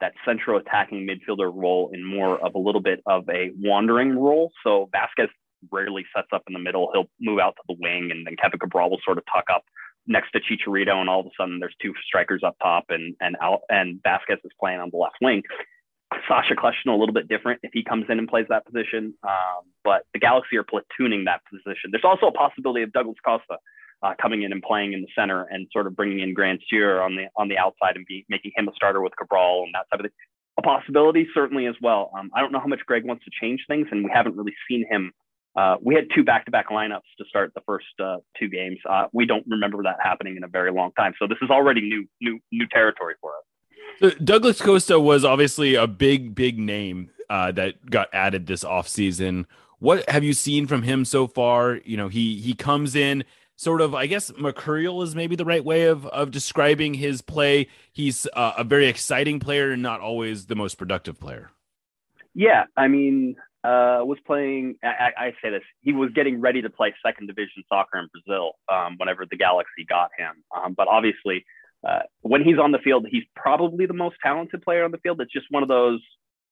that 0.00 0.12
central 0.26 0.58
attacking 0.58 1.06
midfielder 1.06 1.50
role 1.54 1.90
in 1.94 2.04
more 2.04 2.36
of 2.44 2.54
a 2.54 2.58
little 2.58 2.82
bit 2.82 3.00
of 3.06 3.28
a 3.30 3.52
wandering 3.56 4.18
role. 4.18 4.52
So 4.64 4.90
Vázquez 4.92 5.28
rarely 5.70 6.04
sets 6.14 6.28
up 6.32 6.42
in 6.46 6.52
the 6.52 6.58
middle. 6.58 6.90
He'll 6.92 7.10
move 7.20 7.38
out 7.38 7.56
to 7.56 7.62
the 7.68 7.76
wing, 7.80 8.10
and 8.10 8.26
then 8.26 8.36
Kevin 8.40 8.58
Cabral 8.58 8.90
will 8.90 9.00
sort 9.04 9.18
of 9.18 9.24
tuck 9.32 9.44
up 9.52 9.64
next 10.06 10.32
to 10.32 10.40
Chicharito, 10.40 10.94
and 11.00 11.08
all 11.08 11.20
of 11.20 11.26
a 11.26 11.30
sudden 11.38 11.60
there's 11.60 11.74
two 11.80 11.92
strikers 12.06 12.42
up 12.44 12.56
top, 12.62 12.84
and 12.88 13.14
and 13.20 13.36
out 13.42 13.60
and 13.68 14.00
Vázquez 14.02 14.38
is 14.44 14.52
playing 14.58 14.80
on 14.80 14.90
the 14.90 14.96
left 14.96 15.16
wing. 15.20 15.42
Sacha 16.28 16.54
Kljestan 16.54 16.92
a 16.92 16.96
little 16.96 17.14
bit 17.14 17.28
different 17.28 17.60
if 17.62 17.72
he 17.72 17.82
comes 17.82 18.04
in 18.08 18.18
and 18.18 18.28
plays 18.28 18.46
that 18.48 18.64
position, 18.66 19.14
um, 19.24 19.64
but 19.82 20.02
the 20.12 20.20
Galaxy 20.20 20.56
are 20.56 20.64
platooning 20.64 21.24
that 21.24 21.40
position. 21.50 21.90
There's 21.90 22.04
also 22.04 22.26
a 22.26 22.32
possibility 22.32 22.82
of 22.82 22.92
Douglas 22.92 23.16
Costa 23.24 23.56
uh, 24.02 24.12
coming 24.20 24.42
in 24.42 24.52
and 24.52 24.62
playing 24.62 24.92
in 24.92 25.00
the 25.00 25.08
center 25.16 25.44
and 25.44 25.66
sort 25.72 25.86
of 25.86 25.96
bringing 25.96 26.20
in 26.20 26.34
Stuer 26.34 27.04
on 27.04 27.16
the 27.16 27.26
on 27.36 27.48
the 27.48 27.58
outside 27.58 27.96
and 27.96 28.06
be, 28.06 28.24
making 28.28 28.52
him 28.54 28.68
a 28.68 28.72
starter 28.74 29.00
with 29.00 29.12
Cabral 29.16 29.64
and 29.64 29.74
that 29.74 29.86
type 29.90 30.00
of 30.00 30.04
thing. 30.04 30.12
A 30.56 30.62
possibility 30.62 31.26
certainly 31.34 31.66
as 31.66 31.74
well. 31.82 32.12
Um, 32.16 32.30
I 32.34 32.40
don't 32.40 32.52
know 32.52 32.60
how 32.60 32.66
much 32.66 32.80
Greg 32.86 33.04
wants 33.04 33.24
to 33.24 33.30
change 33.40 33.64
things, 33.66 33.88
and 33.90 34.04
we 34.04 34.10
haven't 34.14 34.36
really 34.36 34.54
seen 34.68 34.86
him 34.88 35.12
uh, 35.56 35.76
we 35.82 35.94
had 35.94 36.04
two 36.14 36.24
back-to-back 36.24 36.68
lineups 36.70 37.02
to 37.18 37.24
start 37.28 37.52
the 37.54 37.60
first 37.66 37.86
uh, 38.02 38.16
two 38.38 38.48
games. 38.48 38.78
Uh, 38.88 39.06
we 39.12 39.26
don't 39.26 39.44
remember 39.46 39.82
that 39.82 39.96
happening 40.02 40.36
in 40.36 40.44
a 40.44 40.48
very 40.48 40.72
long 40.72 40.92
time, 40.92 41.14
so 41.18 41.26
this 41.26 41.38
is 41.42 41.50
already 41.50 41.80
new, 41.80 42.06
new, 42.20 42.38
new 42.50 42.66
territory 42.68 43.14
for 43.20 43.32
us. 43.32 43.44
So 44.00 44.10
Douglas 44.24 44.60
Costa 44.60 44.98
was 44.98 45.24
obviously 45.24 45.76
a 45.76 45.86
big, 45.86 46.34
big 46.34 46.58
name 46.58 47.10
uh, 47.30 47.52
that 47.52 47.88
got 47.88 48.08
added 48.12 48.46
this 48.46 48.64
offseason. 48.64 49.46
What 49.78 50.08
have 50.08 50.24
you 50.24 50.32
seen 50.32 50.66
from 50.66 50.82
him 50.82 51.04
so 51.04 51.26
far? 51.26 51.80
You 51.84 51.96
know, 51.96 52.08
he 52.08 52.40
he 52.40 52.54
comes 52.54 52.96
in 52.96 53.24
sort 53.56 53.80
of, 53.80 53.94
I 53.94 54.06
guess, 54.06 54.32
mercurial 54.36 55.02
is 55.02 55.14
maybe 55.14 55.36
the 55.36 55.44
right 55.44 55.64
way 55.64 55.84
of 55.84 56.06
of 56.06 56.30
describing 56.30 56.94
his 56.94 57.22
play. 57.22 57.68
He's 57.92 58.26
uh, 58.34 58.54
a 58.58 58.64
very 58.64 58.86
exciting 58.86 59.38
player 59.40 59.70
and 59.70 59.82
not 59.82 60.00
always 60.00 60.46
the 60.46 60.56
most 60.56 60.76
productive 60.76 61.20
player. 61.20 61.50
Yeah, 62.34 62.64
I 62.76 62.88
mean, 62.88 63.36
uh, 63.64 64.04
was 64.04 64.18
playing. 64.26 64.76
I, 64.84 65.10
I, 65.16 65.30
say 65.42 65.48
this. 65.48 65.62
He 65.80 65.92
was 65.92 66.10
getting 66.14 66.40
ready 66.40 66.60
to 66.60 66.68
play 66.68 66.94
second 67.04 67.28
division 67.28 67.64
soccer 67.68 67.98
in 67.98 68.08
Brazil 68.12 68.52
um, 68.70 68.96
whenever 68.98 69.24
the 69.28 69.38
Galaxy 69.38 69.86
got 69.88 70.10
him. 70.18 70.44
Um, 70.54 70.74
but 70.76 70.86
obviously, 70.86 71.46
uh, 71.88 72.00
when 72.20 72.44
he's 72.44 72.58
on 72.58 72.72
the 72.72 72.78
field, 72.78 73.06
he's 73.10 73.24
probably 73.34 73.86
the 73.86 73.94
most 73.94 74.16
talented 74.22 74.60
player 74.62 74.84
on 74.84 74.90
the 74.90 74.98
field. 74.98 75.20
It's 75.22 75.32
just 75.32 75.46
one 75.50 75.62
of 75.62 75.70
those. 75.70 76.00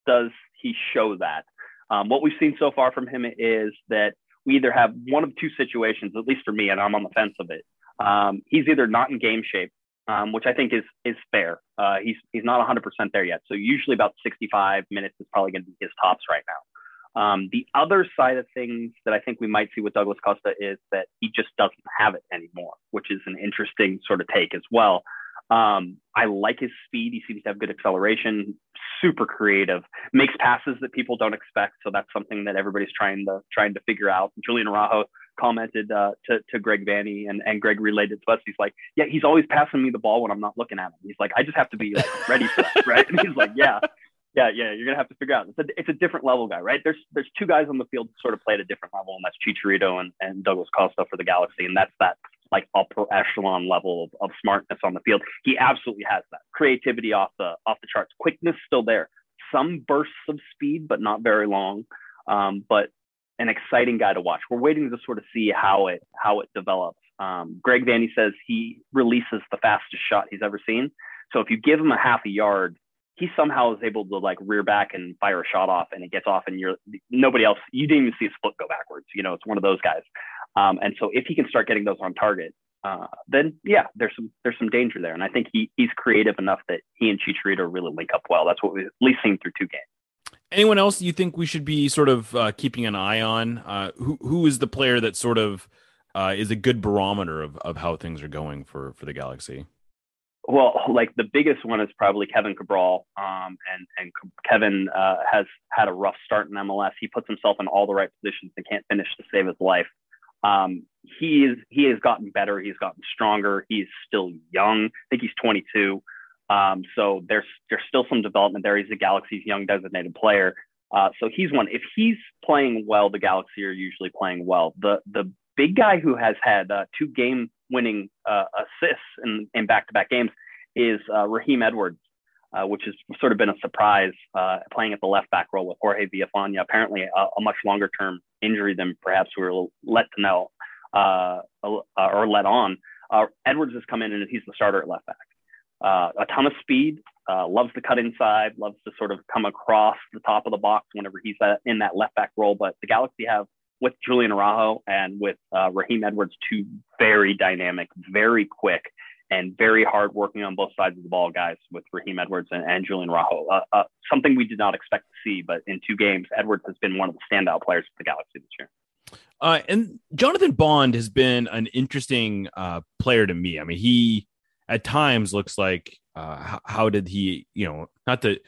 Does 0.07 0.31
he 0.61 0.75
show 0.95 1.17
that? 1.19 1.45
Um, 1.91 2.09
what 2.09 2.23
we've 2.23 2.33
seen 2.41 2.57
so 2.59 2.71
far 2.75 2.93
from 2.93 3.07
him 3.07 3.27
is 3.27 3.73
that 3.89 4.15
we 4.47 4.57
either 4.57 4.73
have 4.73 4.95
one 5.07 5.23
of 5.23 5.37
two 5.37 5.51
situations, 5.57 6.15
at 6.17 6.27
least 6.27 6.41
for 6.45 6.53
me, 6.53 6.71
and 6.71 6.81
I'm 6.81 6.95
on 6.95 7.03
the 7.03 7.11
fence 7.11 7.35
of 7.39 7.51
it. 7.51 7.65
Um, 8.05 8.41
he's 8.47 8.67
either 8.69 8.87
not 8.87 9.11
in 9.11 9.19
game 9.19 9.43
shape, 9.45 9.71
um, 10.09 10.33
which 10.33 10.45
I 10.47 10.55
think 10.55 10.73
is 10.73 10.85
is 11.05 11.17
fair. 11.31 11.61
Uh, 11.77 11.97
he's 12.03 12.17
he's 12.33 12.43
not 12.43 12.67
100% 12.67 12.81
there 13.13 13.25
yet. 13.25 13.43
So 13.47 13.55
usually 13.55 13.95
about 13.95 14.15
65 14.25 14.85
minutes 14.91 15.15
is 15.21 15.27
probably 15.31 15.53
going 15.53 15.65
to 15.65 15.71
be 15.71 15.77
his 15.79 15.91
tops 16.03 16.25
right 16.31 16.43
now. 16.49 16.72
Um, 17.15 17.49
the 17.53 17.67
other 17.75 18.07
side 18.17 18.39
of 18.39 18.47
things 18.55 18.93
that 19.05 19.13
I 19.13 19.21
think 19.21 19.41
we 19.41 19.47
might 19.47 19.69
see 19.75 19.81
with 19.81 19.93
Douglas 19.93 20.19
Costa 20.25 20.55
is 20.59 20.79
that 20.93 21.09
he 21.21 21.31
just 21.35 21.49
doesn't 21.59 21.85
have 21.99 22.15
it 22.15 22.25
anymore, 22.33 22.75
which 22.91 23.11
is 23.11 23.21
an 23.27 23.37
interesting 23.43 24.01
sort 24.07 24.21
of 24.21 24.29
take 24.35 24.55
as 24.55 24.63
well. 24.71 25.03
Um, 25.51 25.99
I 26.17 26.25
like 26.25 26.61
his 26.61 26.71
speed. 26.87 27.13
He 27.13 27.23
seems 27.27 27.43
to 27.43 27.51
have 27.51 27.59
good 27.59 27.69
acceleration, 27.71 28.55
super 29.03 29.27
creative, 29.27 29.83
makes 30.13 30.33
passes 30.39 30.77
that 30.81 30.93
people 30.93 31.17
don't 31.17 31.35
expect. 31.35 31.75
So 31.85 31.91
that's 31.93 32.09
something 32.13 32.45
that 32.45 32.57
everybody's 32.57 32.93
trying 32.97 33.27
to 33.27 33.41
trying 33.53 33.75
to 33.75 33.81
figure 33.81 34.09
out. 34.09 34.33
Julian 34.45 34.69
Araujo 34.69 35.05
commented 35.39 35.91
uh, 35.91 36.13
to 36.29 36.41
to 36.51 36.59
Greg 36.59 36.87
Vanney, 36.87 37.29
and 37.29 37.43
and 37.45 37.61
Greg 37.61 37.81
relayed 37.81 38.13
it 38.13 38.21
to 38.27 38.35
us. 38.35 38.41
He's 38.47 38.55
like, 38.59 38.75
yeah, 38.97 39.05
he's 39.11 39.25
always 39.25 39.45
passing 39.51 39.83
me 39.83 39.91
the 39.91 39.99
ball 39.99 40.23
when 40.23 40.31
I'm 40.31 40.41
not 40.41 40.57
looking 40.57 40.79
at 40.79 40.87
him. 40.87 40.93
He's 41.03 41.17
like, 41.21 41.33
I 41.37 41.43
just 41.43 41.57
have 41.57 41.69
to 41.71 41.77
be 41.77 41.95
like, 41.95 42.29
ready 42.29 42.47
for 42.47 42.63
that, 42.63 42.87
right? 42.87 43.09
And 43.09 43.21
he's 43.21 43.37
like, 43.37 43.51
yeah. 43.55 43.81
Yeah, 44.35 44.49
yeah, 44.55 44.73
you're 44.73 44.87
gonna 44.87 44.97
have 44.97 45.09
to 45.11 45.15
figure 45.17 45.35
out. 45.35 45.49
It's 45.49 45.59
a, 45.59 45.65
it's 45.77 45.89
a 45.89 45.93
different 45.93 46.25
level 46.25 46.47
guy, 46.47 46.61
right? 46.61 46.81
There's 46.83 46.97
there's 47.13 47.29
two 47.39 47.47
guys 47.47 47.67
on 47.69 47.79
the 47.79 47.85
field 47.87 48.09
sort 48.21 48.33
of 48.35 48.41
play 48.41 48.55
at 48.55 48.61
a 48.61 48.65
different 48.65 48.95
level, 48.95 49.15
and 49.15 49.25
that's 49.25 49.37
Chicharito 49.45 50.01
and, 50.01 50.13
and 50.21 50.43
Douglas 50.43 50.69
Costa 50.77 51.05
for 51.11 51.17
the 51.17 51.25
Galaxy, 51.25 51.67
and 51.67 51.77
that's 51.77 51.93
that 52.01 52.17
like 52.51 52.69
upper 52.75 53.05
echelon 53.13 53.69
level 53.69 54.05
of, 54.05 54.11
of 54.21 54.31
smartness 54.41 54.79
on 54.85 54.95
the 54.95 55.01
field. 55.01 55.23
He 55.45 55.59
absolutely 55.59 56.05
has 56.09 56.23
that 56.33 56.41
creativity 56.53 57.13
off 57.13 57.31
the 57.39 57.55
off 57.67 57.79
the 57.83 57.89
charts. 57.93 58.13
Quickness 58.19 58.57
still 58.67 58.83
there. 58.83 59.11
Some 59.53 59.85
bursts 59.87 60.15
of 60.29 60.39
speed, 60.55 60.89
but 60.89 61.01
not 61.01 61.23
very 61.23 61.47
long. 61.47 61.85
Um, 62.27 62.65
but 62.69 62.89
an 63.39 63.49
exciting 63.49 63.99
guy 63.99 64.13
to 64.15 64.21
watch. 64.21 64.41
We're 64.51 64.61
waiting 64.61 64.91
to 64.91 64.97
sort 65.05 65.19
of 65.19 65.25
see 65.35 65.53
how 65.55 65.89
it 65.89 66.03
how 66.17 66.41
it 66.41 66.49
develops. 66.55 66.99
Um, 67.19 67.59
Greg 67.63 67.85
Vanney 67.85 68.09
says 68.17 68.33
he 68.47 68.79
releases 68.93 69.43
the 69.51 69.59
fastest 69.61 70.03
shot 70.09 70.27
he's 70.31 70.41
ever 70.43 70.61
seen. 70.65 70.91
So 71.33 71.41
if 71.41 71.51
you 71.51 71.57
give 71.57 71.81
him 71.81 71.91
a 71.91 71.99
half 71.99 72.21
a 72.27 72.29
yard, 72.29 72.77
he 73.23 73.29
somehow 73.37 73.73
is 73.73 73.79
able 73.85 74.05
to 74.05 74.19
like 74.19 74.37
rear 74.41 74.65
back 74.65 74.95
and 74.95 75.17
fire 75.19 75.43
a 75.43 75.45
shot 75.47 75.69
off, 75.69 75.87
and 75.93 76.03
it 76.03 76.11
gets 76.11 76.27
off, 76.27 76.43
and 76.49 76.59
you're 76.59 76.75
nobody 77.09 77.45
else. 77.45 77.59
You 77.71 77.87
didn't 77.87 78.07
even 78.07 78.15
see 78.19 78.25
his 78.25 78.35
foot 78.43 78.55
go 78.59 78.67
backwards. 78.67 79.07
You 79.15 79.23
know, 79.23 79.33
it's 79.33 79.47
one 79.47 79.57
of 79.57 79.63
those 79.63 79.81
guys. 79.81 80.03
Um, 80.57 80.81
and 80.83 80.97
so 80.99 81.09
if 81.13 81.27
he 81.29 81.37
can 81.37 81.49
start 81.49 81.69
getting 81.69 81.85
those 81.85 81.99
on 82.01 82.15
target, 82.15 82.53
uh, 82.83 83.07
then 83.29 83.55
yeah, 83.63 83.87
there's 83.95 84.13
some 84.17 84.33
there's 84.43 84.57
some 84.59 84.71
danger 84.71 85.01
there. 85.01 85.15
And 85.15 85.23
I 85.23 85.29
think 85.29 85.47
he 85.53 85.71
he's 85.77 85.91
creative 85.97 86.35
enough 86.41 86.59
that 86.69 86.81
he 86.95 87.11
and 87.11 87.21
Chicharito 87.21 87.73
really 87.73 87.93
link 87.95 88.11
up 88.13 88.23
well. 88.29 88.45
That's 88.45 88.61
what 88.61 88.75
we've 88.75 88.87
at 88.87 88.93
least 89.01 89.21
seen 89.23 89.39
through 89.41 89.53
two 89.57 89.69
games. 89.69 90.41
Anyone 90.51 90.79
else 90.79 91.01
you 91.01 91.13
think 91.13 91.37
we 91.37 91.47
should 91.47 91.65
be 91.65 91.89
sort 91.89 92.09
of 92.09 92.35
uh, 92.35 92.51
keeping 92.51 92.87
an 92.87 92.97
eye 92.97 93.21
on? 93.21 93.59
Uh, 93.59 93.93
who 93.99 94.19
who 94.21 94.47
is 94.47 94.59
the 94.59 94.67
player 94.67 94.99
that 94.99 95.15
sort 95.15 95.39
of 95.39 95.69
uh, 96.17 96.35
is 96.37 96.51
a 96.51 96.57
good 96.57 96.81
barometer 96.81 97.41
of, 97.41 97.57
of 97.59 97.77
how 97.77 97.95
things 97.95 98.21
are 98.21 98.29
going 98.29 98.65
for 98.65 98.93
for 98.95 99.07
the 99.07 99.13
Galaxy? 99.13 99.67
Well, 100.49 100.83
like 100.89 101.15
the 101.17 101.29
biggest 101.33 101.65
one 101.65 101.81
is 101.81 101.89
probably 101.97 102.27
Kevin 102.27 102.57
Cabral, 102.57 103.07
um, 103.17 103.57
and 103.73 103.87
and 103.99 104.13
Kevin 104.49 104.89
uh, 104.95 105.17
has 105.31 105.47
had 105.71 105.89
a 105.89 105.93
rough 105.93 106.17
start 106.25 106.49
in 106.49 106.55
MLS. 106.55 106.91
He 107.01 107.07
puts 107.07 107.29
himself 107.29 107.59
in 107.61 107.69
all 107.69 107.87
the 107.87 107.95
right 107.95 108.09
positions 108.21 108.53
and 108.57 108.67
can't 108.69 108.85
finish 108.89 109.07
to 109.19 109.25
save 109.33 109.47
his 109.47 109.57
life. 109.61 109.87
Um, 110.43 110.85
he 111.21 111.55
he 111.71 111.85
has 111.85 112.01
gotten 112.01 112.31
better. 112.31 112.61
He's 112.61 112.77
gotten 112.81 113.03
stronger. 113.15 113.65
He's 113.69 113.87
still 114.07 114.31
young. 114.51 114.87
I 114.87 115.07
think 115.11 115.23
he's 115.23 115.31
22. 115.41 116.03
Um, 116.51 116.83
so 116.97 117.23
there's 117.29 117.47
there's 117.71 117.83
still 117.87 118.05
some 118.09 118.23
development 118.23 118.65
there. 118.65 118.77
He's 118.77 118.89
the 118.89 118.97
Galaxy's 118.97 119.47
young 119.47 119.67
designated 119.67 120.15
player. 120.15 120.55
Uh, 120.95 121.09
so 121.21 121.31
he's 121.35 121.53
one. 121.53 121.69
If 121.71 121.83
he's 121.97 122.17
playing 122.45 122.85
well, 122.87 123.11
the 123.11 123.19
Galaxy 123.19 123.65
are 123.65 123.71
usually 123.71 124.11
playing 124.17 124.45
well. 124.45 124.75
The 124.79 124.99
the 125.11 125.33
big 125.57 125.77
guy 125.77 125.99
who 125.99 126.17
has 126.17 126.37
had 126.43 126.71
uh, 126.71 126.85
two 126.99 127.07
game 127.07 127.51
winning 127.71 128.09
uh, 128.29 128.45
assists 128.57 129.03
in, 129.25 129.49
in 129.55 129.67
back-to-back 129.67 130.11
games 130.11 130.31
is 130.77 131.01
uh, 131.15 131.27
Raheem 131.27 131.63
Edwards, 131.63 131.99
uh, 132.53 132.67
which 132.67 132.83
has 132.85 132.95
sort 133.19 133.33
of 133.33 133.39
been 133.39 133.49
a 133.49 133.59
surprise 133.61 134.13
uh, 134.35 134.59
playing 134.73 134.93
at 134.93 135.01
the 135.01 135.07
left 135.07 135.31
back 135.31 135.49
role 135.53 135.67
with 135.67 135.79
Jorge 135.81 136.07
Villafaña. 136.07 136.61
Apparently, 136.61 137.03
a, 137.03 137.21
a 137.21 137.41
much 137.41 137.57
longer 137.65 137.91
term 137.99 138.21
injury 138.41 138.75
than 138.75 138.97
perhaps 139.03 139.31
we 139.37 139.45
were 139.45 139.67
let 139.85 140.07
to 140.17 140.23
know 140.23 140.51
uh, 140.93 141.41
or 141.97 142.29
let 142.29 142.47
on. 142.47 142.77
Edwards 143.47 143.75
has 143.75 143.83
come 143.89 144.03
in 144.03 144.13
and 144.13 144.27
he's 144.31 144.43
the 144.47 144.53
starter 144.55 144.81
at 144.81 144.89
left 144.89 145.07
back. 145.07 145.17
A 145.83 146.27
ton 146.35 146.47
of 146.47 146.53
speed, 146.61 146.99
loves 147.29 147.73
to 147.75 147.81
cut 147.81 147.99
inside, 147.99 148.53
loves 148.59 148.77
to 148.87 148.93
sort 148.99 149.13
of 149.13 149.21
come 149.33 149.45
across 149.45 149.97
the 150.13 150.21
top 150.21 150.47
of 150.47 150.51
the 150.51 150.59
box 150.59 150.87
whenever 150.95 151.21
he's 151.23 151.37
in 151.67 151.79
that 151.81 151.97
left 151.97 152.15
back 152.15 152.31
role. 152.37 152.55
But 152.55 152.75
the 152.81 152.87
Galaxy 152.87 153.27
have 153.29 153.47
with 153.83 153.95
Julian 154.07 154.31
Araujo 154.31 154.81
and 154.87 155.21
with 155.21 155.37
uh, 155.55 155.71
Raheem 155.73 156.05
Edwards 156.05 156.35
two 156.49 156.65
very 157.01 157.35
dynamic, 157.35 157.89
very 158.11 158.47
quick, 158.47 158.85
and 159.29 159.57
very 159.59 159.85
hard 159.85 160.15
working 160.15 160.45
on 160.45 160.55
both 160.55 160.71
sides 160.79 160.97
of 160.97 161.03
the 161.03 161.09
ball 161.09 161.33
guys 161.33 161.57
with 161.73 161.83
Raheem 161.93 162.21
Edwards 162.21 162.49
and, 162.53 162.65
and 162.65 162.87
Julian 162.87 163.11
Araujo. 163.11 163.47
Uh, 163.51 163.61
uh, 163.73 163.83
something 164.11 164.37
we 164.37 164.47
did 164.47 164.59
not 164.59 164.77
expect 164.77 165.05
to 165.07 165.29
see, 165.29 165.43
but 165.43 165.63
in 165.67 165.81
two 165.87 165.97
games, 165.97 166.29
Edwards 166.37 166.63
has 166.67 166.77
been 166.81 166.97
one 166.97 167.09
of 167.09 167.17
the 167.17 167.21
standout 167.31 167.63
players 167.63 167.85
for 167.85 167.95
the 167.99 168.05
Galaxy 168.05 168.39
this 168.39 168.49
year. 168.59 168.71
Uh, 169.41 169.61
and 169.69 169.99
Jonathan 170.15 170.53
Bond 170.53 170.95
has 170.95 171.09
been 171.09 171.49
an 171.49 171.67
interesting 171.69 172.49
uh, 172.57 172.83
player 173.01 173.27
to 173.27 173.35
me. 173.35 173.59
I 173.59 173.65
mean, 173.65 173.79
he 173.79 174.29
at 174.69 174.85
times 174.85 175.35
looks 175.35 175.59
like 175.59 175.99
uh, 176.15 176.37
how, 176.37 176.61
how, 176.65 176.89
did 176.89 177.09
he, 177.09 177.49
you 177.53 177.67
know, 177.67 177.89
not 178.07 178.23
to 178.23 178.39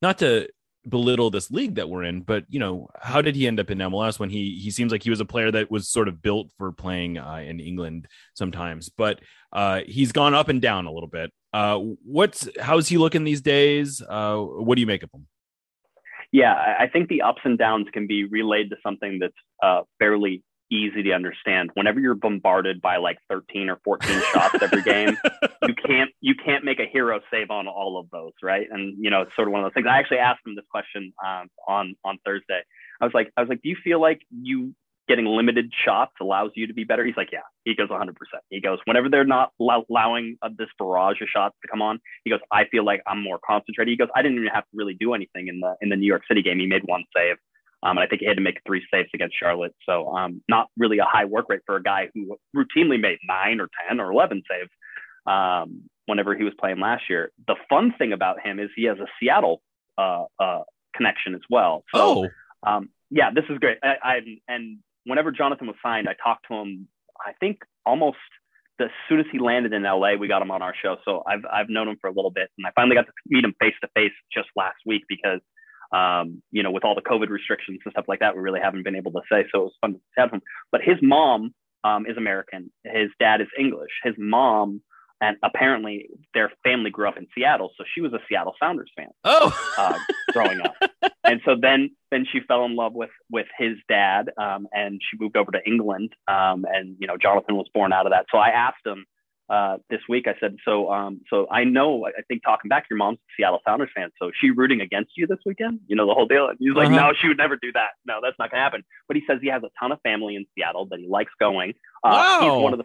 not 0.00 0.18
to 0.18 0.48
belittle 0.88 1.30
this 1.30 1.50
league 1.50 1.76
that 1.76 1.88
we're 1.88 2.04
in, 2.04 2.22
but 2.22 2.44
you 2.48 2.58
know, 2.58 2.88
how 3.00 3.22
did 3.22 3.36
he 3.36 3.46
end 3.46 3.60
up 3.60 3.70
in 3.70 3.78
MLS 3.78 4.18
when 4.18 4.30
he 4.30 4.58
he 4.62 4.70
seems 4.70 4.92
like 4.92 5.02
he 5.02 5.10
was 5.10 5.20
a 5.20 5.24
player 5.24 5.50
that 5.50 5.70
was 5.70 5.88
sort 5.88 6.08
of 6.08 6.22
built 6.22 6.50
for 6.58 6.72
playing 6.72 7.18
uh, 7.18 7.42
in 7.44 7.60
England 7.60 8.06
sometimes, 8.34 8.88
but 8.88 9.20
uh, 9.52 9.80
he's 9.86 10.12
gone 10.12 10.34
up 10.34 10.48
and 10.48 10.60
down 10.60 10.86
a 10.86 10.92
little 10.92 11.08
bit. 11.08 11.32
Uh, 11.52 11.78
what's 12.04 12.48
how's 12.60 12.88
he 12.88 12.98
looking 12.98 13.24
these 13.24 13.40
days? 13.40 14.02
Uh, 14.02 14.38
what 14.38 14.74
do 14.74 14.80
you 14.80 14.86
make 14.86 15.02
of 15.02 15.10
him? 15.12 15.26
Yeah, 16.32 16.52
I 16.52 16.88
think 16.88 17.08
the 17.08 17.22
ups 17.22 17.42
and 17.44 17.56
downs 17.56 17.86
can 17.92 18.08
be 18.08 18.24
relayed 18.24 18.70
to 18.70 18.76
something 18.82 19.20
that's 19.20 19.32
uh, 19.62 19.82
fairly 20.00 20.42
easy 20.74 21.02
to 21.02 21.12
understand. 21.12 21.70
Whenever 21.74 22.00
you're 22.00 22.14
bombarded 22.14 22.80
by 22.80 22.96
like 22.96 23.18
13 23.28 23.68
or 23.68 23.80
14 23.84 24.20
shots 24.32 24.56
every 24.60 24.82
game, 24.82 25.16
you 25.62 25.74
can't 25.74 26.10
you 26.20 26.34
can't 26.34 26.64
make 26.64 26.80
a 26.80 26.86
hero 26.86 27.20
save 27.30 27.50
on 27.50 27.66
all 27.66 27.98
of 27.98 28.10
those, 28.10 28.32
right? 28.42 28.66
And 28.70 28.96
you 28.98 29.10
know, 29.10 29.22
it's 29.22 29.34
sort 29.36 29.48
of 29.48 29.52
one 29.52 29.62
of 29.62 29.66
those 29.66 29.74
things. 29.74 29.86
I 29.88 29.98
actually 29.98 30.18
asked 30.18 30.40
him 30.46 30.54
this 30.54 30.64
question 30.70 31.12
um, 31.24 31.48
on 31.68 31.94
on 32.04 32.18
Thursday. 32.24 32.62
I 33.00 33.04
was 33.04 33.14
like, 33.14 33.32
I 33.36 33.40
was 33.40 33.48
like, 33.48 33.62
do 33.62 33.68
you 33.68 33.76
feel 33.82 34.00
like 34.00 34.20
you 34.30 34.74
getting 35.06 35.26
limited 35.26 35.70
shots 35.84 36.12
allows 36.20 36.50
you 36.54 36.66
to 36.66 36.74
be 36.74 36.84
better? 36.84 37.04
He's 37.04 37.16
like, 37.16 37.30
yeah. 37.32 37.40
He 37.64 37.74
goes 37.74 37.88
100%. 37.88 38.14
He 38.50 38.60
goes, 38.60 38.78
whenever 38.84 39.08
they're 39.08 39.24
not 39.24 39.52
allowing 39.60 40.36
uh, 40.42 40.48
this 40.56 40.68
barrage 40.78 41.20
of 41.20 41.28
shots 41.28 41.56
to 41.62 41.68
come 41.68 41.82
on, 41.82 42.00
he 42.24 42.30
goes, 42.30 42.40
I 42.50 42.64
feel 42.70 42.84
like 42.84 43.02
I'm 43.06 43.22
more 43.22 43.38
concentrated. 43.46 43.92
He 43.92 43.96
goes, 43.96 44.08
I 44.14 44.22
didn't 44.22 44.38
even 44.38 44.48
have 44.48 44.64
to 44.64 44.70
really 44.74 44.94
do 44.94 45.14
anything 45.14 45.48
in 45.48 45.60
the 45.60 45.74
in 45.80 45.88
the 45.88 45.96
New 45.96 46.06
York 46.06 46.22
City 46.28 46.42
game. 46.42 46.58
He 46.58 46.66
made 46.66 46.82
one 46.84 47.04
save. 47.14 47.36
Um, 47.84 47.98
and 47.98 48.00
I 48.00 48.06
think 48.06 48.20
he 48.20 48.26
had 48.26 48.38
to 48.38 48.42
make 48.42 48.58
three 48.66 48.82
saves 48.92 49.10
against 49.14 49.36
Charlotte. 49.38 49.74
So 49.86 50.08
um, 50.08 50.42
not 50.48 50.68
really 50.78 50.98
a 50.98 51.04
high 51.04 51.26
work 51.26 51.46
rate 51.48 51.60
for 51.66 51.76
a 51.76 51.82
guy 51.82 52.08
who 52.14 52.36
routinely 52.56 52.98
made 52.98 53.18
nine 53.28 53.60
or 53.60 53.68
10 53.88 54.00
or 54.00 54.10
11 54.10 54.42
saves 54.50 54.70
um, 55.26 55.82
whenever 56.06 56.34
he 56.34 56.44
was 56.44 56.54
playing 56.58 56.80
last 56.80 57.04
year. 57.10 57.30
The 57.46 57.56
fun 57.68 57.92
thing 57.98 58.12
about 58.12 58.40
him 58.40 58.58
is 58.58 58.70
he 58.74 58.84
has 58.84 58.98
a 58.98 59.06
Seattle 59.20 59.60
uh, 59.98 60.24
uh, 60.38 60.62
connection 60.96 61.34
as 61.34 61.42
well. 61.50 61.84
So, 61.94 62.00
oh. 62.00 62.28
Um, 62.66 62.88
yeah, 63.10 63.30
this 63.34 63.44
is 63.50 63.58
great. 63.58 63.76
I, 63.82 63.96
I, 64.02 64.20
and 64.48 64.78
whenever 65.04 65.30
Jonathan 65.30 65.66
was 65.66 65.76
signed, 65.82 66.08
I 66.08 66.14
talked 66.14 66.46
to 66.48 66.54
him, 66.54 66.88
I 67.20 67.32
think 67.38 67.58
almost 67.84 68.16
as 68.80 68.88
soon 69.08 69.20
as 69.20 69.26
he 69.30 69.38
landed 69.38 69.72
in 69.74 69.82
LA, 69.82 70.14
we 70.14 70.26
got 70.26 70.42
him 70.42 70.50
on 70.50 70.62
our 70.62 70.74
show. 70.82 70.96
So 71.04 71.22
I've, 71.26 71.44
I've 71.52 71.68
known 71.68 71.88
him 71.88 71.96
for 72.00 72.08
a 72.08 72.12
little 72.12 72.30
bit. 72.30 72.48
And 72.56 72.66
I 72.66 72.70
finally 72.74 72.96
got 72.96 73.06
to 73.06 73.12
meet 73.28 73.44
him 73.44 73.54
face 73.60 73.74
to 73.82 73.88
face 73.94 74.12
just 74.32 74.48
last 74.56 74.76
week 74.86 75.02
because 75.08 75.40
um, 75.94 76.42
you 76.50 76.62
know, 76.62 76.72
with 76.72 76.84
all 76.84 76.94
the 76.94 77.02
COVID 77.02 77.28
restrictions 77.28 77.78
and 77.84 77.92
stuff 77.92 78.06
like 78.08 78.18
that, 78.18 78.34
we 78.34 78.42
really 78.42 78.60
haven't 78.60 78.82
been 78.82 78.96
able 78.96 79.12
to 79.12 79.20
say. 79.30 79.44
So 79.52 79.60
it 79.60 79.64
was 79.64 79.72
fun 79.80 79.92
to 79.94 80.00
have 80.16 80.30
him. 80.32 80.42
But 80.72 80.80
his 80.82 80.96
mom 81.00 81.54
um, 81.84 82.06
is 82.06 82.16
American. 82.16 82.72
His 82.82 83.10
dad 83.20 83.40
is 83.40 83.46
English. 83.56 83.90
His 84.02 84.14
mom, 84.18 84.80
and 85.20 85.36
apparently 85.44 86.08
their 86.34 86.50
family 86.64 86.90
grew 86.90 87.06
up 87.06 87.16
in 87.16 87.28
Seattle, 87.32 87.70
so 87.78 87.84
she 87.94 88.00
was 88.00 88.12
a 88.12 88.18
Seattle 88.28 88.54
Sounders 88.60 88.90
fan. 88.96 89.10
Oh, 89.22 89.56
uh, 89.78 89.98
growing 90.32 90.60
up, 90.60 90.74
and 91.24 91.40
so 91.44 91.54
then 91.60 91.90
then 92.10 92.26
she 92.30 92.40
fell 92.40 92.64
in 92.64 92.74
love 92.74 92.94
with 92.94 93.10
with 93.30 93.46
his 93.56 93.76
dad, 93.88 94.30
um, 94.36 94.66
and 94.72 95.00
she 95.08 95.16
moved 95.22 95.36
over 95.36 95.52
to 95.52 95.60
England. 95.64 96.12
Um, 96.26 96.66
and 96.68 96.96
you 96.98 97.06
know, 97.06 97.16
Jonathan 97.16 97.54
was 97.54 97.68
born 97.72 97.92
out 97.92 98.06
of 98.06 98.12
that. 98.12 98.26
So 98.32 98.38
I 98.38 98.48
asked 98.48 98.84
him 98.84 99.04
uh, 99.48 99.76
this 99.90 100.00
week. 100.08 100.26
I 100.26 100.34
said, 100.40 100.56
so 100.64 100.90
um, 100.92 101.20
so 101.30 101.46
I 101.50 101.64
know. 101.64 102.06
I 102.06 102.22
think 102.28 102.42
talking 102.42 102.68
back, 102.68 102.86
your 102.90 102.96
mom's 102.96 103.18
a 103.18 103.28
Seattle 103.36 103.60
Sounders 103.66 103.90
fan, 103.94 104.10
so 104.20 104.28
is 104.28 104.34
she 104.40 104.50
rooting 104.50 104.80
against 104.80 105.12
you 105.16 105.26
this 105.26 105.38
weekend? 105.44 105.80
You 105.86 105.96
know 105.96 106.06
the 106.06 106.14
whole 106.14 106.26
deal. 106.26 106.48
And 106.48 106.56
he's 106.58 106.72
like, 106.74 106.88
Uh-huh. 106.88 107.08
no, 107.08 107.12
she 107.20 107.28
would 107.28 107.36
never 107.38 107.56
do 107.56 107.72
that. 107.72 107.90
No, 108.06 108.20
that's 108.22 108.38
not 108.38 108.50
gonna 108.50 108.62
happen. 108.62 108.82
But 109.08 109.16
he 109.16 109.22
says 109.26 109.38
he 109.42 109.48
has 109.48 109.62
a 109.62 109.70
ton 109.78 109.92
of 109.92 110.00
family 110.02 110.36
in 110.36 110.46
Seattle 110.54 110.86
that 110.86 110.98
he 110.98 111.06
likes 111.08 111.32
going. 111.38 111.74
Uh, 112.02 112.10
Wow. 112.12 112.40
He's 112.56 112.62
one 112.62 112.72
of 112.72 112.78
the 112.78 112.84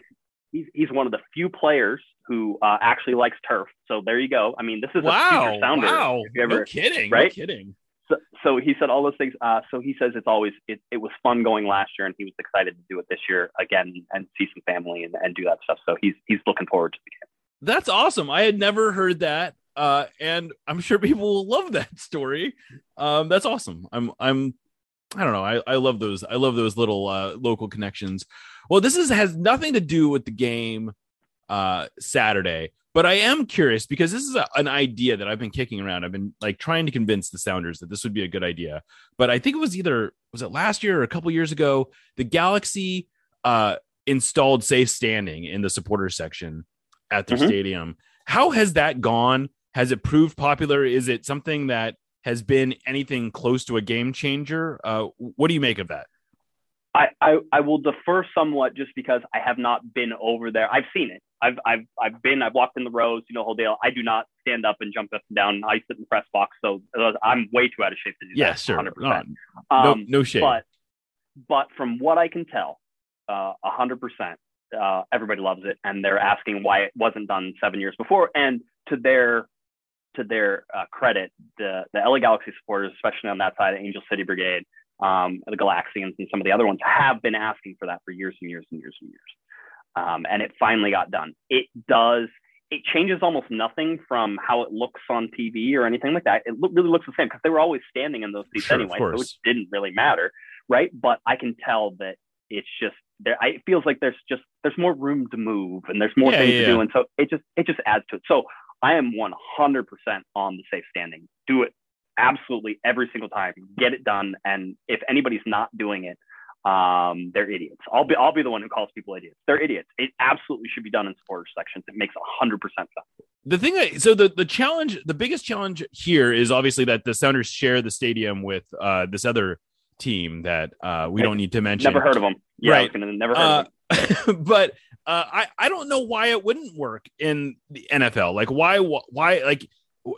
he's, 0.52 0.66
he's 0.74 0.92
one 0.92 1.06
of 1.06 1.12
the 1.12 1.20
few 1.34 1.50
players 1.50 2.02
who 2.28 2.58
uh, 2.62 2.78
actually 2.82 3.16
likes 3.16 3.38
turf. 3.48 3.68
So 3.88 4.02
there 4.06 4.20
you 4.20 4.30
go. 4.30 4.54
I 4.58 4.64
mean, 4.64 4.82
this 4.82 4.92
is 4.96 5.04
a 5.04 5.08
Wow. 5.08 5.30
future 5.30 5.60
Sounder. 5.62 5.88
Wow. 5.88 6.24
Ever, 6.40 6.60
no 6.60 6.64
kidding. 6.66 7.10
No 7.10 7.18
right? 7.18 7.32
kidding. 7.34 7.76
So, 8.10 8.18
so 8.44 8.58
he 8.58 8.76
said 8.80 8.90
all 8.90 9.04
those 9.04 9.18
things. 9.18 9.34
Uh, 9.42 9.62
so 9.72 9.80
he 9.80 9.96
says 10.00 10.12
it's 10.16 10.28
always 10.28 10.54
it, 10.68 10.82
it 10.92 10.98
was 10.98 11.12
fun 11.22 11.44
going 11.44 11.68
last 11.68 11.92
year, 11.98 12.06
and 12.06 12.16
he 12.18 12.26
was 12.26 12.34
excited 12.40 12.76
to 12.76 12.84
do 12.90 13.00
it 13.00 13.06
this 13.10 13.20
year 13.30 13.52
again 13.60 14.06
and 14.12 14.28
see 14.38 14.48
some 14.54 14.64
family 14.66 15.04
and, 15.04 15.16
and 15.22 15.36
do 15.36 15.44
that 15.46 15.60
stuff. 15.64 15.78
So 15.88 15.96
he's 16.02 16.16
he's 16.26 16.40
looking 16.46 16.68
forward 16.68 16.94
to 16.94 17.00
the 17.06 17.12
game. 17.12 17.30
That's 17.62 17.90
awesome. 17.90 18.30
I 18.30 18.44
had 18.44 18.58
never 18.58 18.92
heard 18.92 19.20
that. 19.20 19.56
Uh, 19.76 20.06
and 20.20 20.52
I'm 20.68 20.82
sure 20.82 21.00
people 21.00 21.22
will 21.22 21.48
love 21.48 21.72
that 21.74 21.98
story. 21.98 22.56
Um, 22.98 23.30
that's 23.30 23.46
awesome. 23.46 23.88
I'm, 23.92 24.12
I'm, 24.20 24.56
I 25.16 25.24
don't 25.24 25.32
know. 25.34 25.44
I, 25.44 25.62
I 25.66 25.76
love 25.76 26.00
those. 26.00 26.24
I 26.24 26.36
love 26.36 26.56
those 26.56 26.76
little 26.76 27.08
uh, 27.08 27.36
local 27.36 27.70
connections. 27.70 28.26
Well, 28.70 28.82
this 28.82 28.96
is 28.98 29.10
has 29.10 29.36
nothing 29.36 29.74
to 29.74 29.82
do 29.82 30.10
with 30.10 30.26
the 30.26 30.32
game 30.32 30.92
uh, 31.48 31.88
Saturday, 32.00 32.74
but 32.94 33.06
I 33.06 33.14
am 33.14 33.46
curious 33.46 33.86
because 33.86 34.12
this 34.12 34.24
is 34.24 34.36
a, 34.36 34.48
an 34.56 34.68
idea 34.68 35.18
that 35.18 35.28
I've 35.28 35.40
been 35.40 35.50
kicking 35.52 35.80
around. 35.80 36.04
I've 36.04 36.12
been 36.12 36.34
like 36.42 36.58
trying 36.58 36.86
to 36.86 36.92
convince 36.92 37.30
the 37.30 37.38
Sounders 37.38 37.80
that 37.80 37.90
this 37.90 38.04
would 38.04 38.14
be 38.14 38.24
a 38.24 38.28
good 38.28 38.44
idea. 38.44 38.82
But 39.18 39.30
I 39.30 39.40
think 39.40 39.56
it 39.56 39.60
was 39.60 39.78
either 39.78 40.14
was 40.32 40.42
it 40.42 40.52
last 40.52 40.84
year 40.84 41.00
or 41.00 41.04
a 41.04 41.08
couple 41.08 41.30
years 41.32 41.52
ago. 41.52 41.90
The 42.18 42.24
Galaxy 42.24 43.08
uh, 43.44 43.76
installed 44.06 44.64
safe 44.64 44.90
standing 44.90 45.44
in 45.46 45.62
the 45.62 45.70
supporters 45.70 46.16
section 46.16 46.66
at 47.12 47.28
their 47.28 47.38
Mhm. 47.38 47.48
stadium. 47.48 47.98
How 48.26 48.52
has 48.52 48.74
that 48.74 49.02
gone? 49.02 49.50
Has 49.74 49.92
it 49.92 50.04
proved 50.04 50.36
popular? 50.38 50.84
Is 50.84 51.08
it 51.08 51.26
something 51.26 51.68
that 51.68 51.96
has 52.24 52.42
been 52.42 52.76
anything 52.86 53.32
close 53.32 53.66
to 53.66 53.78
a 53.78 53.82
game 53.82 54.14
changer? 54.14 54.80
Uh, 54.84 55.08
what 55.18 55.48
do 55.48 55.54
you 55.54 55.62
make 55.62 55.80
of 55.80 55.88
that? 55.88 56.08
I, 57.00 57.08
I, 57.22 57.38
I 57.54 57.60
will 57.62 57.78
defer 57.78 58.26
somewhat 58.38 58.76
just 58.76 58.92
because 58.96 59.22
I 59.34 59.40
have 59.40 59.58
not 59.58 59.94
been 59.94 60.12
over 60.20 60.52
there. 60.52 60.68
I've 60.72 60.84
seen 60.96 61.12
it. 61.12 61.22
I've 61.42 61.58
I've 61.66 61.86
I've 62.02 62.22
been. 62.22 62.42
I've 62.42 62.54
walked 62.54 62.78
in 62.78 62.84
the 62.84 62.90
rows. 62.92 63.24
You 63.30 63.36
know, 63.36 63.44
whole 63.46 63.56
deal. 63.56 63.78
I 63.82 63.90
do 63.92 64.04
not 64.04 64.26
stand 64.42 64.66
up 64.66 64.76
and 64.82 64.94
jump 64.94 65.14
up 65.14 65.22
and 65.30 65.36
down. 65.36 65.62
I 65.66 65.76
sit 65.88 65.96
in 65.98 66.02
the 66.02 66.06
press 66.08 66.26
box, 66.34 66.58
so 66.64 66.82
uh, 67.00 67.14
I'm 67.24 67.48
way 67.54 67.70
too 67.70 67.84
out 67.86 67.94
of 67.94 67.98
shape 68.04 68.16
to 68.22 68.28
do 68.28 68.34
Yeah, 68.36 68.50
that. 68.52 68.60
sure. 68.60 68.78
100%. 68.78 68.92
No, 69.00 69.14
Um, 69.72 69.84
no, 70.10 70.20
no 70.20 70.24
shade. 70.24 70.42
But 70.42 70.64
but 71.48 71.68
from 71.78 72.00
what 72.00 72.18
I 72.18 72.28
can 72.28 72.44
tell, 72.46 72.80
uh, 73.30 73.54
a 73.64 73.70
hundred 73.70 74.02
percent, 74.02 74.38
uh, 74.78 75.04
everybody 75.14 75.40
loves 75.42 75.62
it, 75.64 75.78
and 75.86 76.04
they're 76.04 76.20
asking 76.20 76.64
why 76.64 76.80
it 76.80 76.92
wasn't 76.98 77.30
done 77.30 77.54
seven 77.64 77.80
years 77.80 77.96
before. 77.98 78.30
And 78.36 78.60
to 78.90 78.98
their 78.98 79.48
to 80.16 80.26
their 80.26 80.66
uh, 80.76 80.86
credit, 80.92 81.32
the 81.58 81.86
the 81.94 82.00
LA 82.06 82.20
Galaxy 82.20 82.52
supporters, 82.60 82.92
especially 82.96 83.30
on 83.30 83.38
that 83.38 83.54
side, 83.58 83.76
Angel 83.80 84.02
City 84.10 84.24
Brigade, 84.24 84.64
um, 85.02 85.42
the 85.48 85.58
Galaxians, 85.58 86.16
and 86.18 86.28
some 86.30 86.42
of 86.42 86.46
the 86.46 86.52
other 86.52 86.68
ones, 86.68 86.80
have 86.84 87.22
been 87.22 87.36
asking 87.36 87.76
for 87.80 87.88
that 87.88 88.02
for 88.06 88.12
years 88.12 88.36
and 88.42 88.50
years 88.50 88.66
and 88.72 88.80
years 88.82 88.96
and 89.02 89.10
years. 89.10 89.22
Um, 89.96 90.26
and 90.30 90.42
it 90.42 90.52
finally 90.60 90.92
got 90.92 91.12
done. 91.12 91.34
It 91.50 91.66
does. 91.88 92.28
It 92.72 92.84
changes 92.94 93.20
almost 93.22 93.48
nothing 93.50 94.00
from 94.08 94.38
how 94.46 94.62
it 94.62 94.72
looks 94.72 95.02
on 95.10 95.30
TV 95.38 95.74
or 95.76 95.86
anything 95.86 96.14
like 96.14 96.26
that. 96.26 96.44
It 96.46 96.60
look, 96.60 96.72
really 96.74 96.90
looks 96.90 97.08
the 97.08 97.14
same 97.18 97.28
because 97.28 97.42
they 97.44 97.50
were 97.50 97.60
always 97.60 97.82
standing 97.90 98.24
in 98.24 98.32
those 98.32 98.46
seats 98.54 98.68
Sure, 98.68 98.80
anyway, 98.80 99.00
so 99.00 99.22
it 99.22 99.28
didn't 99.44 99.70
really 99.72 99.92
matter, 99.92 100.32
right? 100.68 100.92
But 100.94 101.20
I 101.26 101.36
can 101.36 101.56
tell 101.66 101.92
that 102.00 102.16
it's 102.50 102.68
just 102.80 102.96
there. 103.20 103.38
I, 103.42 103.48
it 103.48 103.62
feels 103.66 103.86
like 103.86 104.00
there's 104.00 104.16
just 104.30 104.44
there's 104.64 104.78
more 104.78 104.94
room 104.94 105.28
to 105.32 105.38
move 105.38 105.84
and 105.88 106.00
there's 106.00 106.14
more 106.16 106.32
Yeah, 106.32 106.40
things 106.40 106.54
yeah, 106.54 106.60
to 106.60 106.66
do, 106.66 106.82
and 106.82 106.90
so 106.94 107.06
it 107.18 107.30
just 107.32 107.44
it 107.58 107.66
just 107.66 107.80
adds 107.88 108.04
to 108.12 108.18
it. 108.18 108.22
So 108.28 108.44
I 108.82 108.94
am 108.94 109.12
100% 109.14 109.86
on 110.36 110.58
the 110.58 110.64
safe 110.72 110.84
standing. 110.96 111.28
Do 111.48 111.64
it 111.64 111.74
absolutely 112.20 112.80
every 112.84 113.10
single 113.14 113.30
time. 113.30 113.54
Get 113.78 113.94
it 113.94 114.04
done, 114.04 114.36
and 114.46 114.76
if 114.88 115.02
anybody's 115.10 115.42
not 115.46 115.70
doing 115.76 116.04
it, 116.04 116.18
um, 116.70 117.32
they're 117.34 117.50
idiots. 117.50 117.82
I'll 117.92 118.04
be 118.04 118.16
I'll 118.16 118.34
be 118.34 118.44
the 118.44 118.52
one 118.52 118.62
who 118.62 118.70
calls 118.70 118.90
people 118.94 119.16
idiots. 119.16 119.38
They're 119.48 119.62
idiots. 119.62 119.88
It 119.98 120.12
absolutely 120.20 120.68
should 120.74 120.84
be 120.84 120.92
done 120.92 121.08
in 121.08 121.16
supporters 121.20 121.50
sections. 121.58 121.86
It 121.88 121.96
makes 121.96 122.14
100% 122.44 122.60
sense. 122.76 122.88
the 123.46 123.58
thing 123.58 123.74
that 123.76 124.02
so 124.02 124.14
the 124.14 124.28
the 124.36 124.46
challenge 124.46 125.00
the 125.06 125.14
biggest 125.14 125.46
challenge 125.46 125.84
here 125.92 126.34
is 126.34 126.52
obviously 126.52 126.86
that 126.86 127.06
the 127.06 127.14
sounders 127.14 127.48
share 127.48 127.82
the 127.82 127.90
stadium 127.92 128.44
with 128.44 128.66
uh 128.82 129.06
this 129.10 129.24
other 129.24 129.60
team 130.00 130.44
that 130.44 130.74
uh 130.84 131.08
we 131.10 131.22
don't 131.22 131.38
need 131.38 131.52
to 131.54 131.62
mention 131.62 131.92
Never 131.92 132.02
heard 132.06 132.18
of 132.18 132.22
them. 132.22 132.36
Yeah, 132.60 132.74
Right. 132.74 132.92
never 132.96 133.36
heard 133.36 133.42
of 133.62 133.68
uh, 133.90 133.96
them. 134.26 134.44
but 134.54 134.74
uh 135.08 135.24
i 135.32 135.48
i 135.58 135.70
don't 135.70 135.88
know 135.88 136.00
why 136.00 136.28
it 136.28 136.44
wouldn't 136.44 136.78
work 136.78 137.06
in 137.18 137.56
the 137.70 137.88
nfl 137.92 138.34
like 138.34 138.52
why 138.52 138.78
why 138.78 139.42
like 139.46 139.66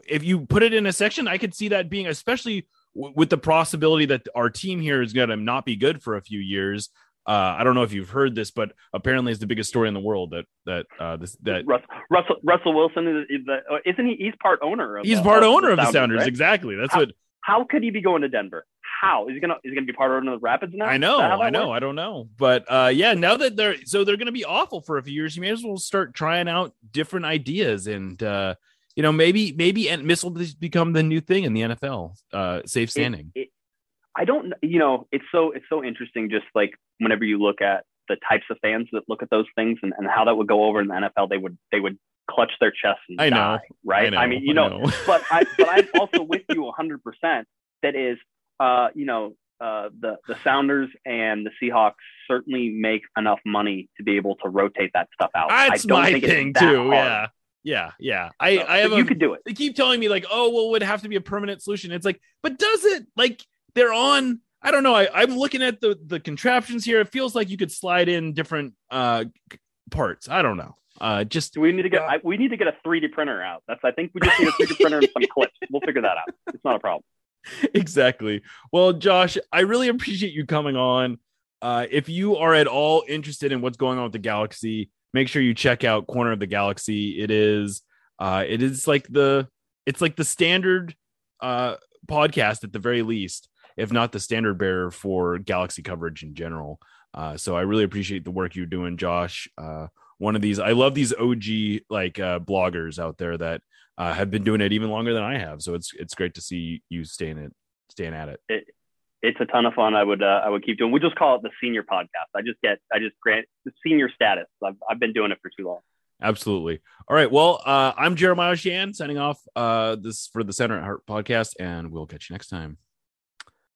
if 0.07 0.23
you 0.23 0.45
put 0.45 0.63
it 0.63 0.73
in 0.73 0.85
a 0.85 0.93
section 0.93 1.27
i 1.27 1.37
could 1.37 1.53
see 1.53 1.69
that 1.69 1.89
being 1.89 2.07
especially 2.07 2.67
w- 2.95 3.13
with 3.15 3.29
the 3.29 3.37
possibility 3.37 4.05
that 4.05 4.21
our 4.35 4.49
team 4.49 4.79
here 4.79 5.01
is 5.01 5.13
going 5.13 5.29
to 5.29 5.35
not 5.35 5.65
be 5.65 5.75
good 5.75 6.01
for 6.01 6.15
a 6.15 6.21
few 6.21 6.39
years 6.39 6.89
uh, 7.27 7.55
I 7.59 7.63
don't 7.63 7.75
know 7.75 7.83
if 7.83 7.93
you've 7.93 8.09
heard 8.09 8.33
this, 8.33 8.49
but 8.49 8.71
apparently 8.93 9.31
it's 9.31 9.39
the 9.39 9.45
biggest 9.45 9.69
story 9.69 9.87
in 9.87 9.93
the 9.93 9.99
world 9.99 10.31
that 10.31 10.45
that 10.65 10.87
uh, 10.99 11.17
this 11.17 11.37
that 11.43 11.67
Russ, 11.67 11.83
Russell 12.09 12.37
Russell 12.43 12.73
Wilson 12.73 13.07
is, 13.07 13.25
is 13.29 13.45
the, 13.45 13.57
uh, 13.71 13.77
isn't 13.85 14.07
he? 14.07 14.15
He's 14.17 14.33
part 14.41 14.59
owner 14.63 14.97
of. 14.97 15.05
he's 15.05 15.19
uh, 15.19 15.23
part 15.23 15.43
owner 15.43 15.69
of 15.69 15.77
the 15.77 15.91
Sounders. 15.91 16.17
right? 16.21 16.27
Exactly. 16.27 16.75
That's 16.75 16.91
How- 16.91 17.01
what 17.01 17.11
How 17.41 17.63
could 17.63 17.83
he 17.83 17.91
be 17.91 18.01
going 18.01 18.23
to 18.23 18.27
Denver? 18.27 18.65
How 19.01 19.27
is 19.27 19.35
he 19.35 19.39
gonna? 19.39 19.53
Is 19.63 19.69
he 19.69 19.75
gonna 19.75 19.85
be 19.85 19.93
part 19.93 20.09
owner 20.11 20.33
of 20.33 20.41
the 20.41 20.43
Rapids 20.43 20.73
now? 20.75 20.85
I 20.85 20.97
know, 20.97 21.19
that 21.19 21.29
how 21.29 21.37
that 21.37 21.43
I 21.43 21.49
know, 21.51 21.69
works? 21.69 21.77
I 21.77 21.79
don't 21.79 21.95
know, 21.95 22.27
but 22.37 22.65
uh, 22.67 22.91
yeah, 22.91 23.13
now 23.13 23.37
that 23.37 23.55
they're 23.55 23.75
so 23.85 24.03
they're 24.03 24.17
going 24.17 24.25
to 24.25 24.31
be 24.31 24.45
awful 24.45 24.81
for 24.81 24.97
a 24.97 25.03
few 25.03 25.13
years, 25.13 25.35
you 25.35 25.41
may 25.43 25.49
as 25.49 25.63
well 25.63 25.77
start 25.77 26.15
trying 26.15 26.47
out 26.49 26.73
different 26.91 27.27
ideas, 27.27 27.85
and 27.85 28.21
uh, 28.23 28.55
you 28.95 29.03
know, 29.03 29.11
maybe 29.11 29.53
maybe 29.53 29.89
and 29.89 30.09
this 30.09 30.23
will 30.23 30.37
become 30.59 30.93
the 30.93 31.03
new 31.03 31.21
thing 31.21 31.43
in 31.43 31.53
the 31.53 31.61
NFL, 31.61 32.15
uh, 32.33 32.61
safe 32.65 32.91
standing. 32.91 33.31
It, 33.35 33.41
it, 33.41 33.49
I 34.15 34.25
don't. 34.25 34.53
You 34.61 34.79
know, 34.79 35.07
it's 35.11 35.25
so 35.31 35.51
it's 35.51 35.65
so 35.69 35.83
interesting. 35.83 36.29
Just 36.29 36.45
like 36.53 36.71
whenever 36.99 37.23
you 37.23 37.39
look 37.39 37.61
at 37.61 37.85
the 38.09 38.17
types 38.27 38.43
of 38.49 38.57
fans 38.61 38.87
that 38.91 39.03
look 39.07 39.23
at 39.23 39.29
those 39.29 39.45
things 39.55 39.79
and, 39.83 39.93
and 39.97 40.07
how 40.07 40.25
that 40.25 40.35
would 40.35 40.47
go 40.47 40.65
over 40.65 40.81
in 40.81 40.87
the 40.87 40.93
NFL, 40.93 41.29
they 41.29 41.37
would 41.37 41.57
they 41.71 41.79
would 41.79 41.97
clutch 42.29 42.51
their 42.59 42.71
chest 42.71 42.99
and 43.09 43.19
I 43.21 43.29
know, 43.29 43.35
die, 43.35 43.59
right? 43.85 44.13
I 44.13 44.25
know, 44.25 44.27
mean, 44.27 44.43
you 44.43 44.51
I 44.51 44.53
know, 44.53 44.79
know. 44.79 44.91
but 45.07 45.23
I 45.31 45.43
but 45.57 45.69
I'm 45.69 45.87
also 45.99 46.23
with 46.23 46.43
you 46.49 46.63
100. 46.63 47.01
percent 47.03 47.47
That 47.83 47.95
is, 47.95 48.17
uh, 48.59 48.89
you 48.93 49.05
know, 49.05 49.35
uh, 49.59 49.89
the 49.99 50.17
the 50.27 50.35
Sounders 50.43 50.89
and 51.05 51.45
the 51.45 51.51
Seahawks 51.61 51.93
certainly 52.27 52.69
make 52.69 53.03
enough 53.17 53.39
money 53.45 53.89
to 53.97 54.03
be 54.03 54.15
able 54.17 54.35
to 54.37 54.49
rotate 54.49 54.91
that 54.93 55.07
stuff 55.13 55.31
out. 55.35 55.49
That's 55.49 55.85
I 55.85 55.87
don't 55.87 56.01
my 56.01 56.11
think 56.11 56.23
it's 56.23 56.33
thing 56.33 56.53
too. 56.53 56.91
hard. 56.91 56.93
Yeah, 56.93 57.27
yeah, 57.63 57.91
yeah. 57.99 58.29
I 58.39 58.57
So, 58.57 58.65
I 58.67 58.77
have 58.79 58.91
you 58.91 59.03
a, 59.03 59.05
could 59.05 59.19
do 59.19 59.33
it. 59.33 59.41
they 59.45 59.53
keep 59.53 59.75
telling 59.75 59.99
me 59.99 60.09
like, 60.09 60.25
oh, 60.31 60.49
well, 60.49 60.65
it 60.67 60.71
would 60.71 60.83
have 60.83 61.01
to 61.03 61.09
be 61.09 61.15
a 61.15 61.21
permanent 61.21 61.61
solution. 61.61 61.91
It's 61.91 62.05
like, 62.05 62.19
but 62.41 62.57
does 62.57 62.85
it? 62.85 63.05
Like 63.15 63.43
they're 63.75 63.93
on. 63.93 64.39
I 64.63 64.69
don't 64.71 64.83
know. 64.83 64.93
I, 64.93 65.09
I'm 65.13 65.37
looking 65.37 65.63
at 65.63 65.81
the 65.81 65.97
the 66.05 66.19
contraptions 66.19 66.85
here. 66.85 66.99
It 67.01 67.09
feels 67.09 67.33
like 67.35 67.49
you 67.49 67.57
could 67.57 67.71
slide 67.71 68.09
in 68.09 68.33
different 68.33 68.73
uh 68.89 69.25
parts. 69.89 70.29
I 70.29 70.41
don't 70.41 70.57
know. 70.57 70.75
Uh, 70.99 71.23
just 71.23 71.57
we 71.57 71.71
need 71.71 71.81
to 71.81 71.89
get? 71.89 72.03
I, 72.03 72.19
we 72.23 72.37
need 72.37 72.49
to 72.49 72.57
get 72.57 72.67
a 72.67 72.75
3D 72.85 73.11
printer 73.11 73.41
out. 73.41 73.63
That's. 73.67 73.81
I 73.83 73.91
think 73.91 74.11
we 74.13 74.21
just 74.21 74.39
need 74.39 74.49
a 74.49 74.51
3D 74.51 74.79
printer 74.79 74.97
and 74.99 75.09
some 75.13 75.23
clips. 75.33 75.53
We'll 75.71 75.81
figure 75.81 76.03
that 76.03 76.17
out. 76.17 76.33
It's 76.53 76.63
not 76.63 76.75
a 76.75 76.79
problem. 76.79 77.03
exactly. 77.73 78.43
Well, 78.71 78.93
Josh, 78.93 79.37
I 79.51 79.61
really 79.61 79.87
appreciate 79.87 80.33
you 80.33 80.45
coming 80.45 80.75
on. 80.75 81.17
Uh, 81.59 81.87
if 81.89 82.07
you 82.09 82.37
are 82.37 82.53
at 82.53 82.67
all 82.67 83.03
interested 83.07 83.51
in 83.51 83.61
what's 83.61 83.77
going 83.77 83.97
on 83.97 84.03
with 84.05 84.13
the 84.13 84.19
Galaxy, 84.19 84.89
make 85.13 85.27
sure 85.27 85.41
you 85.41 85.53
check 85.53 85.83
out 85.83 86.07
Corner 86.07 86.31
of 86.31 86.39
the 86.39 86.47
Galaxy. 86.47 87.21
It 87.21 87.31
is, 87.31 87.81
uh, 88.19 88.43
it 88.47 88.61
is 88.61 88.87
like 88.87 89.07
the, 89.07 89.47
it's 89.85 90.01
like 90.01 90.15
the 90.15 90.23
standard 90.23 90.95
uh, 91.41 91.75
podcast 92.07 92.63
at 92.63 92.71
the 92.71 92.79
very 92.79 93.01
least, 93.01 93.49
if 93.77 93.91
not 93.91 94.11
the 94.11 94.19
standard 94.19 94.57
bearer 94.57 94.91
for 94.91 95.37
Galaxy 95.37 95.81
coverage 95.81 96.23
in 96.23 96.35
general. 96.35 96.79
Uh, 97.13 97.35
so 97.37 97.55
I 97.55 97.61
really 97.61 97.83
appreciate 97.83 98.23
the 98.23 98.31
work 98.31 98.55
you're 98.55 98.65
doing, 98.65 98.97
Josh. 98.97 99.49
Uh, 99.57 99.87
one 100.17 100.35
of 100.35 100.41
these, 100.41 100.59
I 100.59 100.71
love 100.71 100.93
these 100.93 101.13
OG 101.13 101.81
like 101.89 102.19
uh, 102.19 102.39
bloggers 102.39 102.99
out 102.99 103.17
there 103.17 103.37
that 103.37 103.61
uh, 103.97 104.13
have 104.13 104.31
been 104.31 104.43
doing 104.43 104.61
it 104.61 104.71
even 104.71 104.89
longer 104.89 105.13
than 105.13 105.23
I 105.23 105.37
have. 105.37 105.61
So 105.61 105.73
it's 105.73 105.91
it's 105.93 106.15
great 106.15 106.35
to 106.35 106.41
see 106.41 106.81
you 106.89 107.03
staying 107.03 107.37
it, 107.37 107.53
staying 107.89 108.13
at 108.13 108.29
it. 108.29 108.65
It's 109.21 109.39
a 109.39 109.45
ton 109.45 109.65
of 109.65 109.73
fun. 109.73 109.93
I 109.93 110.03
would. 110.03 110.23
Uh, 110.23 110.41
I 110.43 110.49
would 110.49 110.65
keep 110.65 110.77
doing. 110.77 110.91
We 110.91 110.99
just 110.99 111.15
call 111.15 111.35
it 111.35 111.43
the 111.43 111.51
senior 111.61 111.83
podcast. 111.83 112.29
I 112.35 112.41
just 112.41 112.59
get. 112.61 112.79
I 112.91 112.99
just 112.99 113.15
grant 113.21 113.45
the 113.65 113.71
senior 113.85 114.09
status. 114.09 114.47
I've. 114.63 114.75
I've 114.89 114.99
been 114.99 115.13
doing 115.13 115.31
it 115.31 115.37
for 115.41 115.51
too 115.55 115.67
long. 115.67 115.79
Absolutely. 116.21 116.81
All 117.07 117.15
right. 117.15 117.31
Well, 117.31 117.61
uh, 117.65 117.93
I'm 117.97 118.15
Jeremiah 118.15 118.53
Oshan 118.53 118.95
signing 118.95 119.17
off 119.17 119.39
uh, 119.55 119.95
this 119.95 120.29
for 120.31 120.43
the 120.43 120.53
Sounder 120.53 120.77
at 120.77 120.83
Heart 120.83 121.05
podcast, 121.07 121.53
and 121.59 121.91
we'll 121.91 122.05
catch 122.05 122.29
you 122.29 122.33
next 122.35 122.47
time. 122.47 122.77